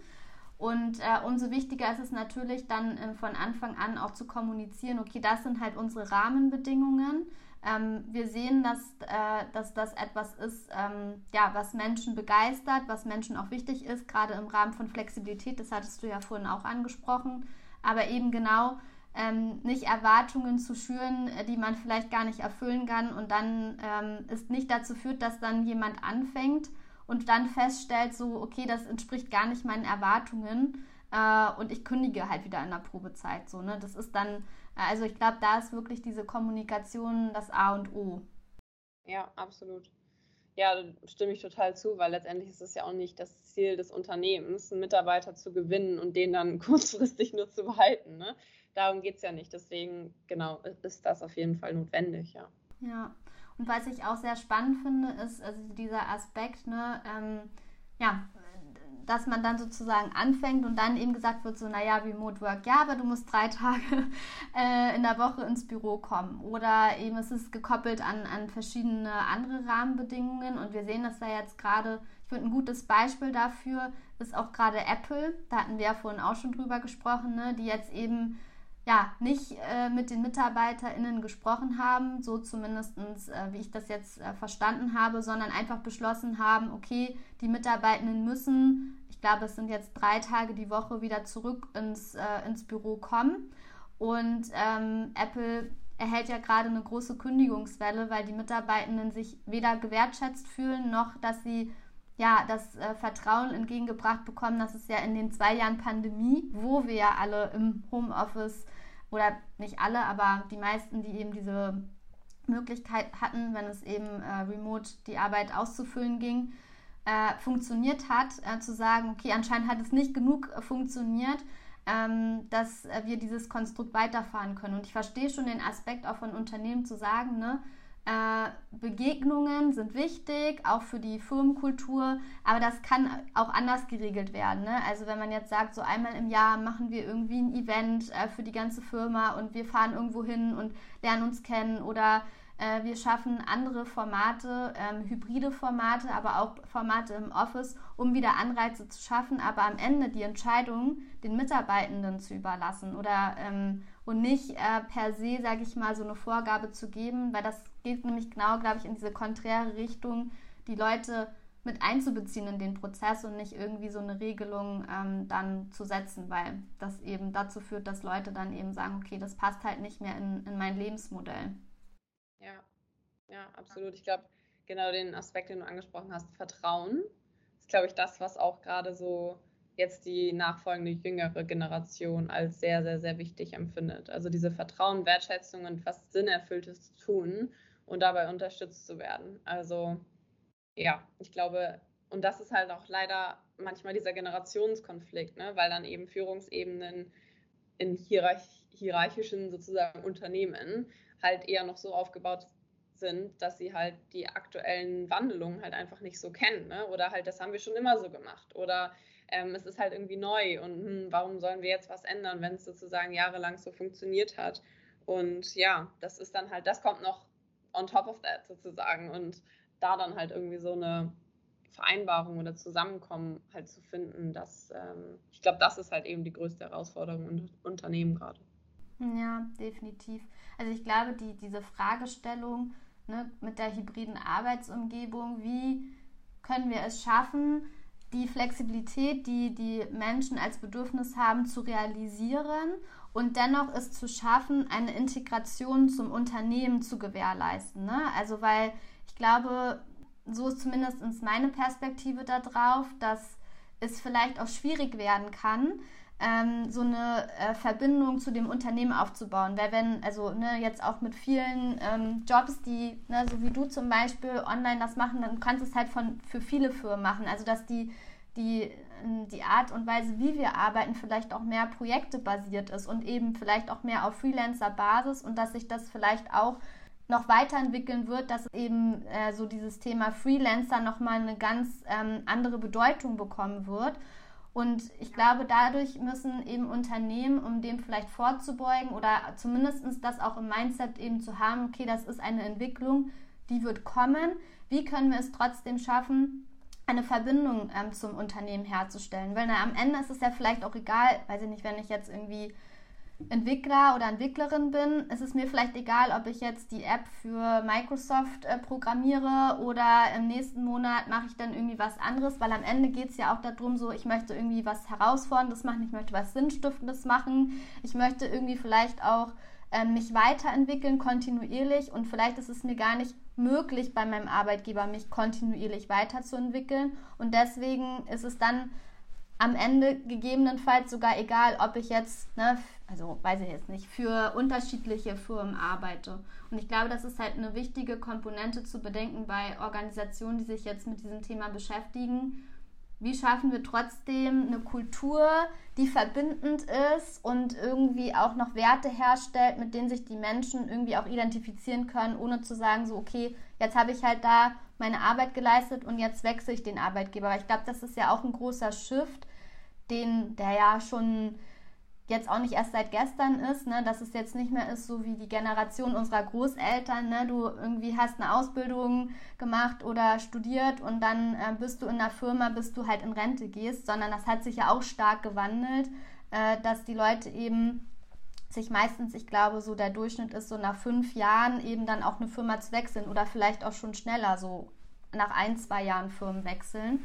[0.58, 5.00] Und äh, umso wichtiger ist es natürlich dann äh, von Anfang an auch zu kommunizieren,
[5.00, 7.26] okay, das sind halt unsere Rahmenbedingungen.
[7.62, 13.06] Ähm, wir sehen, dass, äh, dass das etwas ist, ähm, ja, was Menschen begeistert, was
[13.06, 16.63] Menschen auch wichtig ist, gerade im Rahmen von Flexibilität, das hattest du ja vorhin auch
[16.63, 17.48] angesprochen,
[17.82, 18.78] aber eben genau
[19.15, 23.78] ähm, nicht Erwartungen zu schüren, äh, die man vielleicht gar nicht erfüllen kann und dann
[23.82, 26.70] ähm, es nicht dazu führt, dass dann jemand anfängt,
[27.08, 32.30] und dann feststellt, so, okay, das entspricht gar nicht meinen Erwartungen äh, und ich kündige
[32.30, 33.50] halt wieder in der Probezeit.
[33.50, 33.78] So, ne?
[33.80, 34.44] Das ist dann,
[34.76, 38.22] also ich glaube, da ist wirklich diese Kommunikation das A und O.
[39.06, 39.89] Ja, absolut.
[40.56, 43.76] Ja, da stimme ich total zu, weil letztendlich ist es ja auch nicht das Ziel
[43.76, 48.18] des Unternehmens, einen Mitarbeiter zu gewinnen und den dann kurzfristig nur zu behalten.
[48.18, 48.36] Ne?
[48.74, 49.54] Darum geht es ja nicht.
[49.54, 52.48] Deswegen, genau, ist das auf jeden Fall notwendig, ja.
[52.82, 53.15] Ja,
[53.58, 57.39] und was ich auch sehr spannend finde, ist also dieser Aspekt, ne, ähm,
[58.00, 58.26] ja,
[59.06, 62.82] dass man dann sozusagen anfängt und dann eben gesagt wird, so, naja, Remote Work, ja,
[62.82, 64.08] aber du musst drei Tage
[64.58, 66.41] äh, in der Woche ins Büro kommen.
[66.41, 71.39] Oder eben es ist gekoppelt an, an verschiedene andere Rahmenbedingungen und wir sehen das ja
[71.39, 75.86] jetzt gerade, ich finde ein gutes Beispiel dafür ist auch gerade Apple, da hatten wir
[75.86, 78.39] ja vorhin auch schon drüber gesprochen, ne, die jetzt eben
[78.86, 84.21] ja, nicht äh, mit den MitarbeiterInnen gesprochen haben, so zumindest äh, wie ich das jetzt
[84.21, 89.69] äh, verstanden habe, sondern einfach beschlossen haben, okay, die Mitarbeitenden müssen, ich glaube, es sind
[89.69, 93.52] jetzt drei Tage die Woche wieder zurück ins, äh, ins Büro kommen.
[93.98, 100.48] Und ähm, Apple erhält ja gerade eine große Kündigungswelle, weil die Mitarbeitenden sich weder gewertschätzt
[100.48, 101.71] fühlen, noch dass sie
[102.17, 106.86] ja, das äh, Vertrauen entgegengebracht bekommen, dass es ja in den zwei Jahren Pandemie, wo
[106.86, 108.65] wir ja alle im Homeoffice
[109.15, 111.82] oder nicht alle, aber die meisten, die eben diese
[112.47, 116.54] Möglichkeit hatten, wenn es eben äh, remote die Arbeit auszufüllen ging,
[117.06, 121.38] äh, funktioniert hat, äh, zu sagen, okay, anscheinend hat es nicht genug äh, funktioniert,
[121.86, 124.75] ähm, dass äh, wir dieses Konstrukt weiterfahren können.
[124.75, 127.62] Und ich verstehe schon den Aspekt auch von Unternehmen zu sagen, ne,
[128.06, 134.63] äh, Begegnungen sind wichtig, auch für die Firmenkultur, aber das kann auch anders geregelt werden.
[134.63, 134.78] Ne?
[134.88, 138.28] Also wenn man jetzt sagt, so einmal im Jahr machen wir irgendwie ein Event äh,
[138.28, 142.22] für die ganze Firma und wir fahren irgendwo hin und lernen uns kennen oder
[142.58, 148.38] äh, wir schaffen andere Formate, ähm, hybride Formate, aber auch Formate im Office, um wieder
[148.38, 154.22] Anreize zu schaffen, aber am Ende die Entscheidung den Mitarbeitenden zu überlassen oder ähm, und
[154.22, 158.04] nicht äh, per se, sage ich mal, so eine Vorgabe zu geben, weil das geht
[158.04, 160.32] nämlich genau, glaube ich, in diese konträre Richtung,
[160.67, 161.28] die Leute
[161.63, 166.30] mit einzubeziehen in den Prozess und nicht irgendwie so eine Regelung ähm, dann zu setzen,
[166.30, 170.02] weil das eben dazu führt, dass Leute dann eben sagen, okay, das passt halt nicht
[170.02, 171.54] mehr in, in mein Lebensmodell.
[172.39, 172.63] Ja,
[173.28, 173.93] ja, absolut.
[173.93, 174.24] Ich glaube,
[174.65, 177.04] genau den Aspekt, den du angesprochen hast, Vertrauen,
[177.60, 179.39] ist, glaube ich, das, was auch gerade so
[179.76, 184.10] jetzt die nachfolgende jüngere Generation als sehr, sehr, sehr wichtig empfindet.
[184.10, 187.52] Also diese Vertrauen, Wertschätzung und was Sinnerfülltes tun
[187.86, 189.39] und dabei unterstützt zu werden.
[189.45, 189.98] Also
[190.76, 195.56] ja, ich glaube, und das ist halt auch leider manchmal dieser Generationskonflikt, ne?
[195.56, 197.12] weil dann eben Führungsebenen
[197.78, 202.45] in hierarch hierarchischen sozusagen Unternehmen halt eher noch so aufgebaut
[202.93, 206.67] sind, dass sie halt die aktuellen Wandelungen halt einfach nicht so kennen.
[206.67, 206.86] Ne?
[206.88, 208.56] Oder halt, das haben wir schon immer so gemacht.
[208.56, 208.93] Oder
[209.32, 212.56] ähm, es ist halt irgendwie neu und hm, warum sollen wir jetzt was ändern, wenn
[212.56, 214.62] es sozusagen jahrelang so funktioniert hat.
[215.06, 217.26] Und ja, das ist dann halt, das kommt noch
[217.76, 219.10] on top of that sozusagen.
[219.12, 219.42] Und
[219.80, 221.12] da dann halt irgendwie so eine
[221.72, 226.34] Vereinbarung oder Zusammenkommen halt zu finden, das, ähm, ich glaube, das ist halt eben die
[226.34, 228.40] größte Herausforderung in Unternehmen gerade.
[229.00, 230.24] Ja, definitiv.
[230.58, 232.74] Also ich glaube, die, diese Fragestellung
[233.08, 235.92] ne, mit der hybriden Arbeitsumgebung, wie
[236.42, 237.66] können wir es schaffen,
[238.13, 242.74] die Flexibilität, die die Menschen als Bedürfnis haben, zu realisieren
[243.13, 247.86] und dennoch es zu schaffen, eine Integration zum Unternehmen zu gewährleisten.
[247.86, 248.02] Ne?
[248.18, 248.74] Also weil
[249.08, 249.82] ich glaube,
[250.26, 253.38] so ist zumindest meine Perspektive darauf, dass
[253.80, 255.74] es vielleicht auch schwierig werden kann,
[256.19, 259.58] ähm, so eine äh, Verbindung zu dem Unternehmen aufzubauen.
[259.58, 263.65] Weil wenn, also ne, jetzt auch mit vielen ähm, Jobs, die, ne, so wie du
[263.65, 267.25] zum Beispiel, online das machen, dann kannst du es halt von, für viele Firmen machen.
[267.28, 267.91] Also dass die,
[268.38, 268.71] die,
[269.32, 273.69] die Art und Weise, wie wir arbeiten, vielleicht auch mehr projektebasiert ist und eben vielleicht
[273.69, 276.58] auch mehr auf Freelancer-Basis und dass sich das vielleicht auch
[277.08, 282.58] noch weiterentwickeln wird, dass eben äh, so dieses Thema Freelancer nochmal eine ganz ähm, andere
[282.58, 283.93] Bedeutung bekommen wird.
[284.56, 290.38] Und ich glaube, dadurch müssen eben Unternehmen, um dem vielleicht vorzubeugen oder zumindest das auch
[290.38, 293.12] im Mindset eben zu haben, okay, das ist eine Entwicklung,
[293.50, 294.32] die wird kommen.
[294.70, 296.48] Wie können wir es trotzdem schaffen,
[296.86, 299.36] eine Verbindung ähm, zum Unternehmen herzustellen.
[299.36, 301.89] Weil na, am Ende ist es ja vielleicht auch egal, weiß ich nicht, wenn ich
[301.89, 302.54] jetzt irgendwie
[303.30, 307.63] Entwickler oder Entwicklerin bin, ist es mir vielleicht egal, ob ich jetzt die App für
[307.63, 312.63] Microsoft äh, programmiere oder im nächsten Monat mache ich dann irgendwie was anderes, weil am
[312.63, 316.13] Ende geht es ja auch darum, so ich möchte irgendwie was Herausforderndes machen, ich möchte
[316.13, 319.32] was Sinnstiftendes machen, ich möchte irgendwie vielleicht auch
[319.71, 324.88] äh, mich weiterentwickeln kontinuierlich und vielleicht ist es mir gar nicht möglich bei meinem Arbeitgeber,
[324.88, 326.97] mich kontinuierlich weiterzuentwickeln.
[327.17, 328.69] Und deswegen ist es dann
[329.38, 334.34] am Ende gegebenenfalls sogar egal, ob ich jetzt, ne, also weiß ich jetzt nicht, für
[334.36, 336.19] unterschiedliche Firmen arbeite.
[336.52, 340.65] Und ich glaube, das ist halt eine wichtige Komponente zu bedenken bei Organisationen, die sich
[340.65, 342.43] jetzt mit diesem Thema beschäftigen.
[343.00, 345.28] Wie schaffen wir trotzdem eine Kultur,
[345.78, 346.63] die verbindend
[346.98, 351.88] ist und irgendwie auch noch Werte herstellt, mit denen sich die Menschen irgendwie auch identifizieren
[351.88, 356.00] können, ohne zu sagen, so, okay, jetzt habe ich halt da meine Arbeit geleistet und
[356.00, 357.36] jetzt wechsle ich den Arbeitgeber.
[357.36, 359.28] ich glaube, das ist ja auch ein großer Shift,
[359.89, 361.36] den, der ja schon
[362.08, 365.04] jetzt auch nicht erst seit gestern ist, ne, dass es jetzt nicht mehr ist, so
[365.04, 371.02] wie die Generation unserer Großeltern, ne, du irgendwie hast eine Ausbildung gemacht oder studiert und
[371.02, 374.28] dann äh, bist du in einer Firma, bis du halt in Rente gehst, sondern das
[374.28, 375.89] hat sich ja auch stark gewandelt,
[376.30, 377.89] äh, dass die Leute eben
[378.50, 382.20] sich meistens, ich glaube, so der Durchschnitt ist so nach fünf Jahren eben dann auch
[382.20, 384.70] eine Firma zu wechseln oder vielleicht auch schon schneller, so
[385.12, 387.00] nach ein, zwei Jahren Firmen wechseln.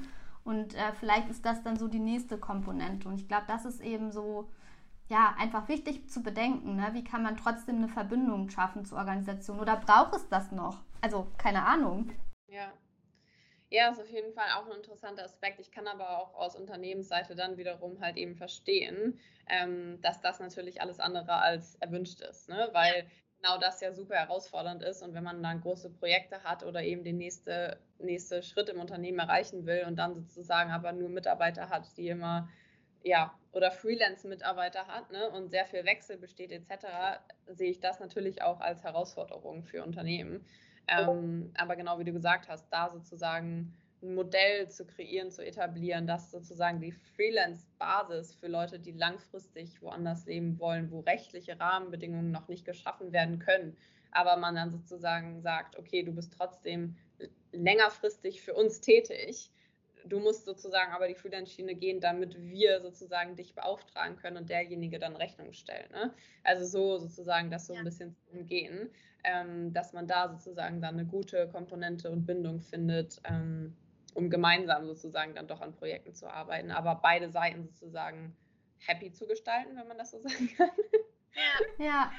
[0.45, 3.09] Und äh, vielleicht ist das dann so die nächste Komponente.
[3.09, 4.49] Und ich glaube, das ist eben so,
[5.11, 6.77] ja, einfach wichtig zu bedenken.
[6.77, 6.90] Ne?
[6.92, 9.61] Wie kann man trotzdem eine Verbindung schaffen zur Organisation?
[9.61, 10.83] Oder braucht es das noch?
[11.01, 12.12] Also, keine Ahnung.
[12.46, 12.73] Ja.
[13.70, 15.61] Ja, ist auf jeden Fall auch ein interessanter Aspekt.
[15.61, 20.81] Ich kann aber auch aus Unternehmensseite dann wiederum halt eben verstehen, ähm, dass das natürlich
[20.81, 22.49] alles andere als erwünscht ist.
[22.49, 22.68] Ne?
[22.73, 23.07] Weil
[23.40, 25.03] genau das ja super herausfordernd ist.
[25.03, 29.18] Und wenn man dann große Projekte hat oder eben den nächste, nächste Schritt im Unternehmen
[29.18, 32.49] erreichen will und dann sozusagen aber nur Mitarbeiter hat, die immer,
[33.03, 36.87] ja, oder Freelance-Mitarbeiter hat ne, und sehr viel Wechsel besteht etc.,
[37.47, 40.45] sehe ich das natürlich auch als Herausforderung für Unternehmen.
[40.89, 46.07] Ähm, aber genau wie du gesagt hast, da sozusagen ein Modell zu kreieren, zu etablieren,
[46.07, 52.49] das sozusagen die Freelance-Basis für Leute, die langfristig woanders leben wollen, wo rechtliche Rahmenbedingungen noch
[52.49, 53.77] nicht geschaffen werden können,
[54.11, 56.97] aber man dann sozusagen sagt, okay, du bist trotzdem
[57.53, 59.51] längerfristig für uns tätig.
[60.05, 64.99] Du musst sozusagen aber die Freelance-Schiene gehen, damit wir sozusagen dich beauftragen können und derjenige
[64.99, 65.91] dann Rechnung stellt.
[65.93, 66.13] Ne?
[66.45, 68.91] Also so sozusagen das so ein bisschen zu umgehen,
[69.25, 73.77] ähm, dass man da sozusagen dann eine gute Komponente und Bindung findet, ähm,
[74.15, 78.37] um gemeinsam sozusagen dann doch an Projekten zu arbeiten, aber beide Seiten sozusagen
[78.79, 80.71] happy zu gestalten, wenn man das so sagen kann.
[81.79, 82.13] Ja, ja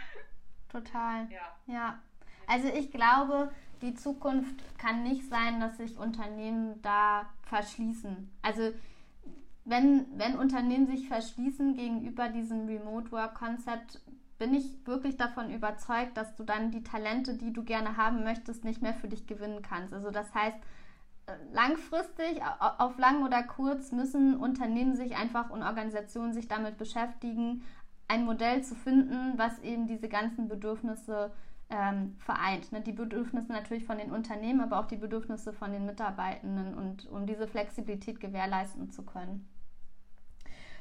[0.71, 1.27] total.
[1.31, 1.57] Ja.
[1.67, 2.03] ja.
[2.47, 8.29] Also ich glaube, die Zukunft kann nicht sein, dass sich Unternehmen da verschließen.
[8.41, 8.71] Also
[9.65, 14.01] wenn, wenn Unternehmen sich verschließen gegenüber diesem Remote Work Konzept,
[14.37, 18.63] bin ich wirklich davon überzeugt, dass du dann die Talente, die du gerne haben möchtest,
[18.63, 19.93] nicht mehr für dich gewinnen kannst.
[19.93, 20.57] Also das heißt,
[21.53, 27.63] langfristig, auf lang oder kurz, müssen Unternehmen sich einfach und Organisationen sich damit beschäftigen,
[28.07, 31.31] ein Modell zu finden, was eben diese ganzen Bedürfnisse
[31.71, 32.71] ähm, vereint.
[32.71, 32.81] Ne?
[32.81, 37.25] Die Bedürfnisse natürlich von den Unternehmen, aber auch die Bedürfnisse von den Mitarbeitenden und um
[37.25, 39.47] diese Flexibilität gewährleisten zu können.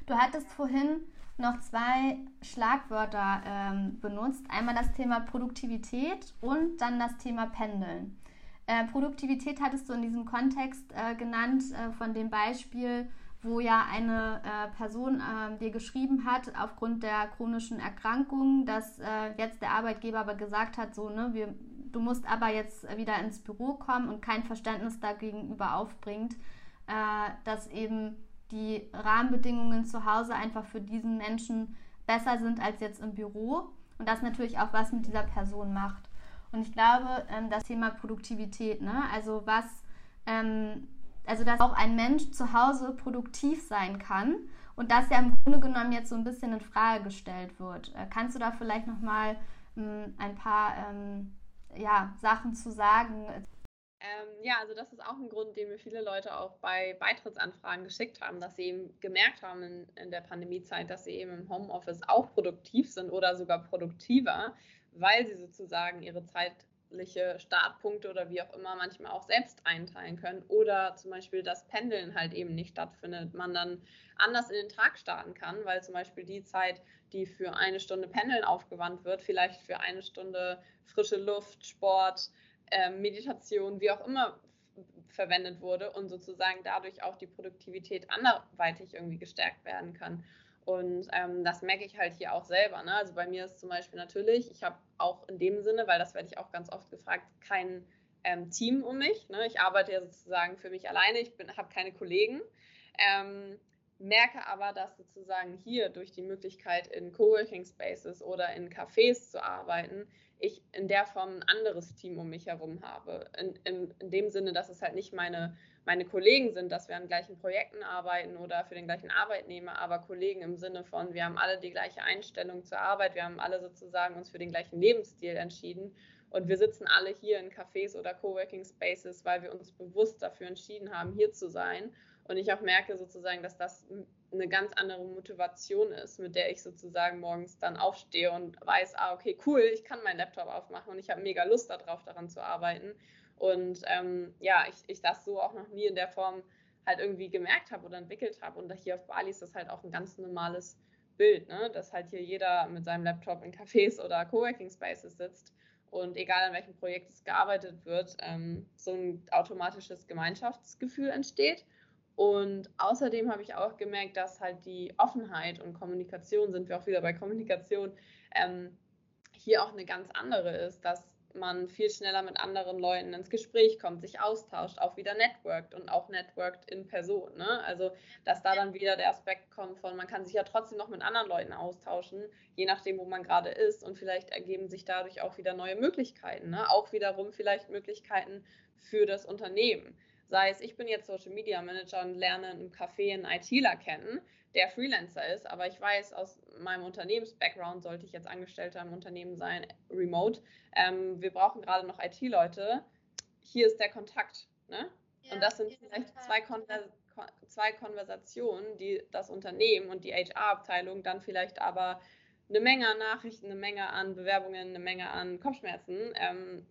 [0.07, 1.01] Du hattest vorhin
[1.39, 4.45] noch zwei Schlagwörter ähm, benutzt.
[4.51, 8.19] Einmal das Thema Produktivität und dann das Thema Pendeln.
[8.67, 13.09] Äh, Produktivität hattest du in diesem Kontext äh, genannt, äh, von dem Beispiel,
[13.43, 19.33] wo ja eine äh, Person ähm, dir geschrieben hat, aufgrund der chronischen Erkrankung, dass äh,
[19.39, 21.55] jetzt der Arbeitgeber aber gesagt hat, so, ne, wir,
[21.93, 26.35] du musst aber jetzt wieder ins Büro kommen und kein Verständnis dagegenüber aufbringt,
[26.87, 28.17] äh, dass eben
[28.51, 31.77] die Rahmenbedingungen zu Hause einfach für diesen Menschen
[32.07, 36.11] besser sind als jetzt im Büro und das natürlich auch was mit dieser Person macht.
[36.53, 39.05] Und ich glaube, ähm, das Thema Produktivität, ne?
[39.13, 39.65] also was,
[40.27, 40.89] ähm,
[41.31, 44.37] also dass auch ein Mensch zu Hause produktiv sein kann
[44.75, 47.95] und das ja im Grunde genommen jetzt so ein bisschen in Frage gestellt wird.
[47.95, 49.37] Äh, kannst du da vielleicht nochmal
[49.77, 51.39] ähm, ein paar ähm,
[51.77, 53.27] ja, Sachen zu sagen?
[54.01, 57.85] Ähm, ja, also das ist auch ein Grund, den mir viele Leute auch bei Beitrittsanfragen
[57.85, 61.49] geschickt haben, dass sie eben gemerkt haben in, in der Pandemiezeit, dass sie eben im
[61.49, 64.55] Homeoffice auch produktiv sind oder sogar produktiver
[64.93, 66.23] weil sie sozusagen ihre
[66.91, 71.67] zeitliche Startpunkte oder wie auch immer manchmal auch selbst einteilen können oder zum Beispiel das
[71.69, 73.83] Pendeln halt eben nicht stattfindet, man dann
[74.17, 78.09] anders in den Tag starten kann, weil zum Beispiel die Zeit, die für eine Stunde
[78.09, 82.31] Pendeln aufgewandt wird, vielleicht für eine Stunde frische Luft, Sport,
[82.71, 84.39] äh, Meditation, wie auch immer
[85.09, 90.25] verwendet wurde und sozusagen dadurch auch die Produktivität anderweitig irgendwie gestärkt werden kann.
[90.65, 92.83] Und ähm, das merke ich halt hier auch selber.
[92.83, 92.95] Ne?
[92.95, 96.15] Also bei mir ist zum Beispiel natürlich, ich habe auch in dem Sinne, weil das
[96.15, 97.87] werde ich auch ganz oft gefragt, kein
[98.25, 99.29] ähm, Team um mich.
[99.29, 99.47] Ne?
[99.47, 102.41] Ich arbeite ja sozusagen für mich alleine, ich habe keine Kollegen.
[102.99, 103.59] Ähm,
[103.99, 109.43] merke aber, dass sozusagen hier durch die Möglichkeit in Coworking Spaces oder in Cafés zu
[109.43, 110.07] arbeiten,
[110.39, 113.31] ich in der Form ein anderes Team um mich herum habe.
[113.39, 115.57] In, in, in dem Sinne, dass es halt nicht meine,
[115.91, 119.99] meine Kollegen sind, dass wir an gleichen Projekten arbeiten oder für den gleichen Arbeitnehmer, aber
[119.99, 123.59] Kollegen im Sinne von, wir haben alle die gleiche Einstellung zur Arbeit, wir haben alle
[123.59, 125.93] sozusagen uns für den gleichen Lebensstil entschieden
[126.31, 130.47] und wir sitzen alle hier in Cafés oder Coworking Spaces, weil wir uns bewusst dafür
[130.47, 131.93] entschieden haben, hier zu sein.
[132.23, 133.85] Und ich auch merke sozusagen, dass das
[134.33, 139.13] eine ganz andere Motivation ist, mit der ich sozusagen morgens dann aufstehe und weiß, ah,
[139.15, 142.41] okay, cool, ich kann meinen Laptop aufmachen und ich habe mega Lust darauf, daran zu
[142.41, 142.95] arbeiten.
[143.41, 146.43] Und ähm, ja, ich, ich das so auch noch nie in der Form
[146.87, 148.59] halt irgendwie gemerkt habe oder entwickelt habe.
[148.59, 150.79] Und hier auf Bali ist das halt auch ein ganz normales
[151.17, 151.71] Bild, ne?
[151.73, 155.55] dass halt hier jeder mit seinem Laptop in Cafés oder Coworking Spaces sitzt
[155.91, 161.65] und egal an welchem Projekt es gearbeitet wird, ähm, so ein automatisches Gemeinschaftsgefühl entsteht.
[162.17, 166.87] Und außerdem habe ich auch gemerkt, dass halt die Offenheit und Kommunikation, sind wir auch
[166.87, 167.93] wieder bei Kommunikation,
[168.35, 168.77] ähm,
[169.33, 173.79] hier auch eine ganz andere ist, dass man viel schneller mit anderen Leuten ins Gespräch
[173.79, 177.37] kommt, sich austauscht, auch wieder networkt und auch networkt in Person.
[177.37, 177.63] Ne?
[177.65, 177.93] Also,
[178.25, 181.03] dass da dann wieder der Aspekt kommt von, man kann sich ja trotzdem noch mit
[181.03, 182.25] anderen Leuten austauschen,
[182.57, 183.83] je nachdem, wo man gerade ist.
[183.83, 186.51] Und vielleicht ergeben sich dadurch auch wieder neue Möglichkeiten.
[186.51, 186.69] Ne?
[186.71, 188.45] Auch wiederum vielleicht Möglichkeiten
[188.77, 189.97] für das Unternehmen.
[190.29, 194.21] Sei es, ich bin jetzt Social Media Manager und lerne im Café einen ITler kennen,
[194.55, 199.37] der Freelancer ist, aber ich weiß aus meinem Unternehmens-Background, sollte ich jetzt Angestellter im Unternehmen
[199.37, 200.43] sein, remote,
[200.75, 202.85] ähm, wir brauchen gerade noch IT-Leute.
[203.41, 204.49] Hier ist der Kontakt.
[204.69, 204.91] Ne?
[205.23, 206.81] Ja, und das sind vielleicht zwei, Konver
[207.49, 212.01] zwei Konversationen, die das Unternehmen und die HR-Abteilung dann vielleicht aber
[212.49, 216.67] eine Menge an Nachrichten, eine Menge an Bewerbungen, eine Menge an Kopfschmerzen ähm,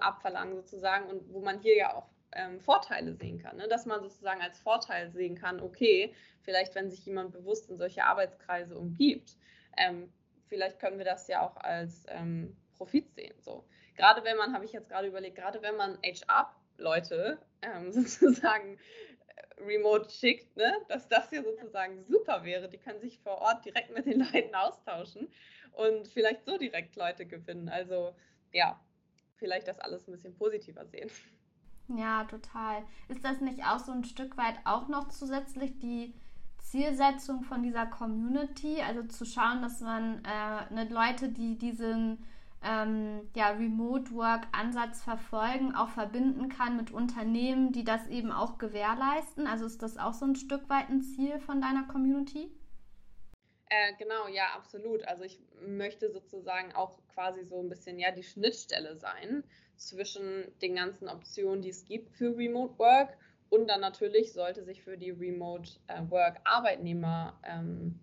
[0.00, 3.56] abverlangen sozusagen und wo man hier ja auch ähm, Vorteile sehen kann.
[3.56, 3.68] Ne?
[3.68, 8.04] Dass man sozusagen als Vorteil sehen kann, okay, vielleicht wenn sich jemand bewusst in solche
[8.04, 9.36] Arbeitskreise umgibt,
[9.76, 10.12] ähm,
[10.48, 13.34] vielleicht können wir das ja auch als ähm, Profit sehen.
[13.40, 13.64] So.
[13.96, 19.62] Gerade wenn man, habe ich jetzt gerade überlegt, gerade wenn man HR-Leute ähm, sozusagen äh,
[19.62, 22.68] remote schickt, ne, dass das ja sozusagen super wäre.
[22.68, 25.28] Die können sich vor Ort direkt mit den Leuten austauschen
[25.72, 27.68] und vielleicht so direkt Leute gewinnen.
[27.68, 28.14] Also
[28.52, 28.80] ja,
[29.36, 31.10] vielleicht das alles ein bisschen positiver sehen.
[31.88, 32.82] Ja, total.
[33.08, 36.14] Ist das nicht auch so ein Stück weit auch noch zusätzlich die
[36.58, 38.80] Zielsetzung von dieser Community?
[38.80, 42.24] Also zu schauen, dass man äh, ne, Leute, die diesen
[42.62, 49.46] ähm, ja, Remote Work-Ansatz verfolgen, auch verbinden kann mit Unternehmen, die das eben auch gewährleisten?
[49.46, 52.50] Also ist das auch so ein Stück weit ein Ziel von deiner Community?
[53.68, 55.06] Äh, genau, ja, absolut.
[55.06, 59.44] Also ich möchte sozusagen auch quasi so ein bisschen ja die Schnittstelle sein
[59.76, 63.16] zwischen den ganzen Optionen, die es gibt für Remote Work
[63.50, 67.98] und dann natürlich sollte sich für die Remote äh, Work Arbeitnehmer ähm,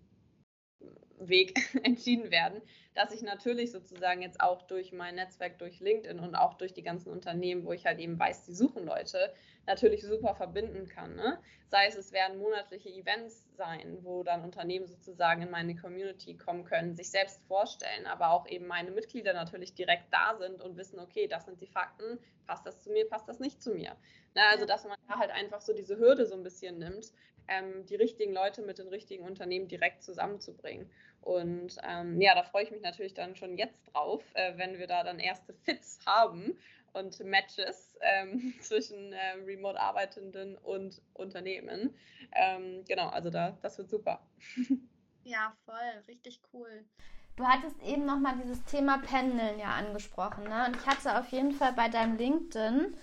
[1.28, 2.60] Weg entschieden werden,
[2.94, 6.82] dass ich natürlich sozusagen jetzt auch durch mein Netzwerk, durch LinkedIn und auch durch die
[6.82, 9.32] ganzen Unternehmen, wo ich halt eben weiß, die suchen Leute,
[9.66, 11.14] natürlich super verbinden kann.
[11.14, 11.38] Ne?
[11.68, 16.64] Sei es, es werden monatliche Events sein, wo dann Unternehmen sozusagen in meine Community kommen
[16.64, 20.98] können, sich selbst vorstellen, aber auch eben meine Mitglieder natürlich direkt da sind und wissen,
[20.98, 23.96] okay, das sind die Fakten, passt das zu mir, passt das nicht zu mir.
[24.34, 24.42] Ne?
[24.50, 27.12] Also, dass man da halt einfach so diese Hürde so ein bisschen nimmt,
[27.48, 30.90] ähm, die richtigen Leute mit den richtigen Unternehmen direkt zusammenzubringen.
[31.20, 34.86] Und ähm, ja, da freue ich mich natürlich dann schon jetzt drauf, äh, wenn wir
[34.86, 36.58] da dann erste Fits haben
[36.92, 41.94] und Matches ähm, zwischen äh, remote Arbeitenden und Unternehmen.
[42.34, 44.20] Ähm, genau, also da, das wird super.
[45.24, 46.84] Ja, voll, richtig cool.
[47.36, 50.66] Du hattest eben nochmal dieses Thema Pendeln ja angesprochen, ne?
[50.66, 52.96] Und ich hatte auf jeden Fall bei deinem LinkedIn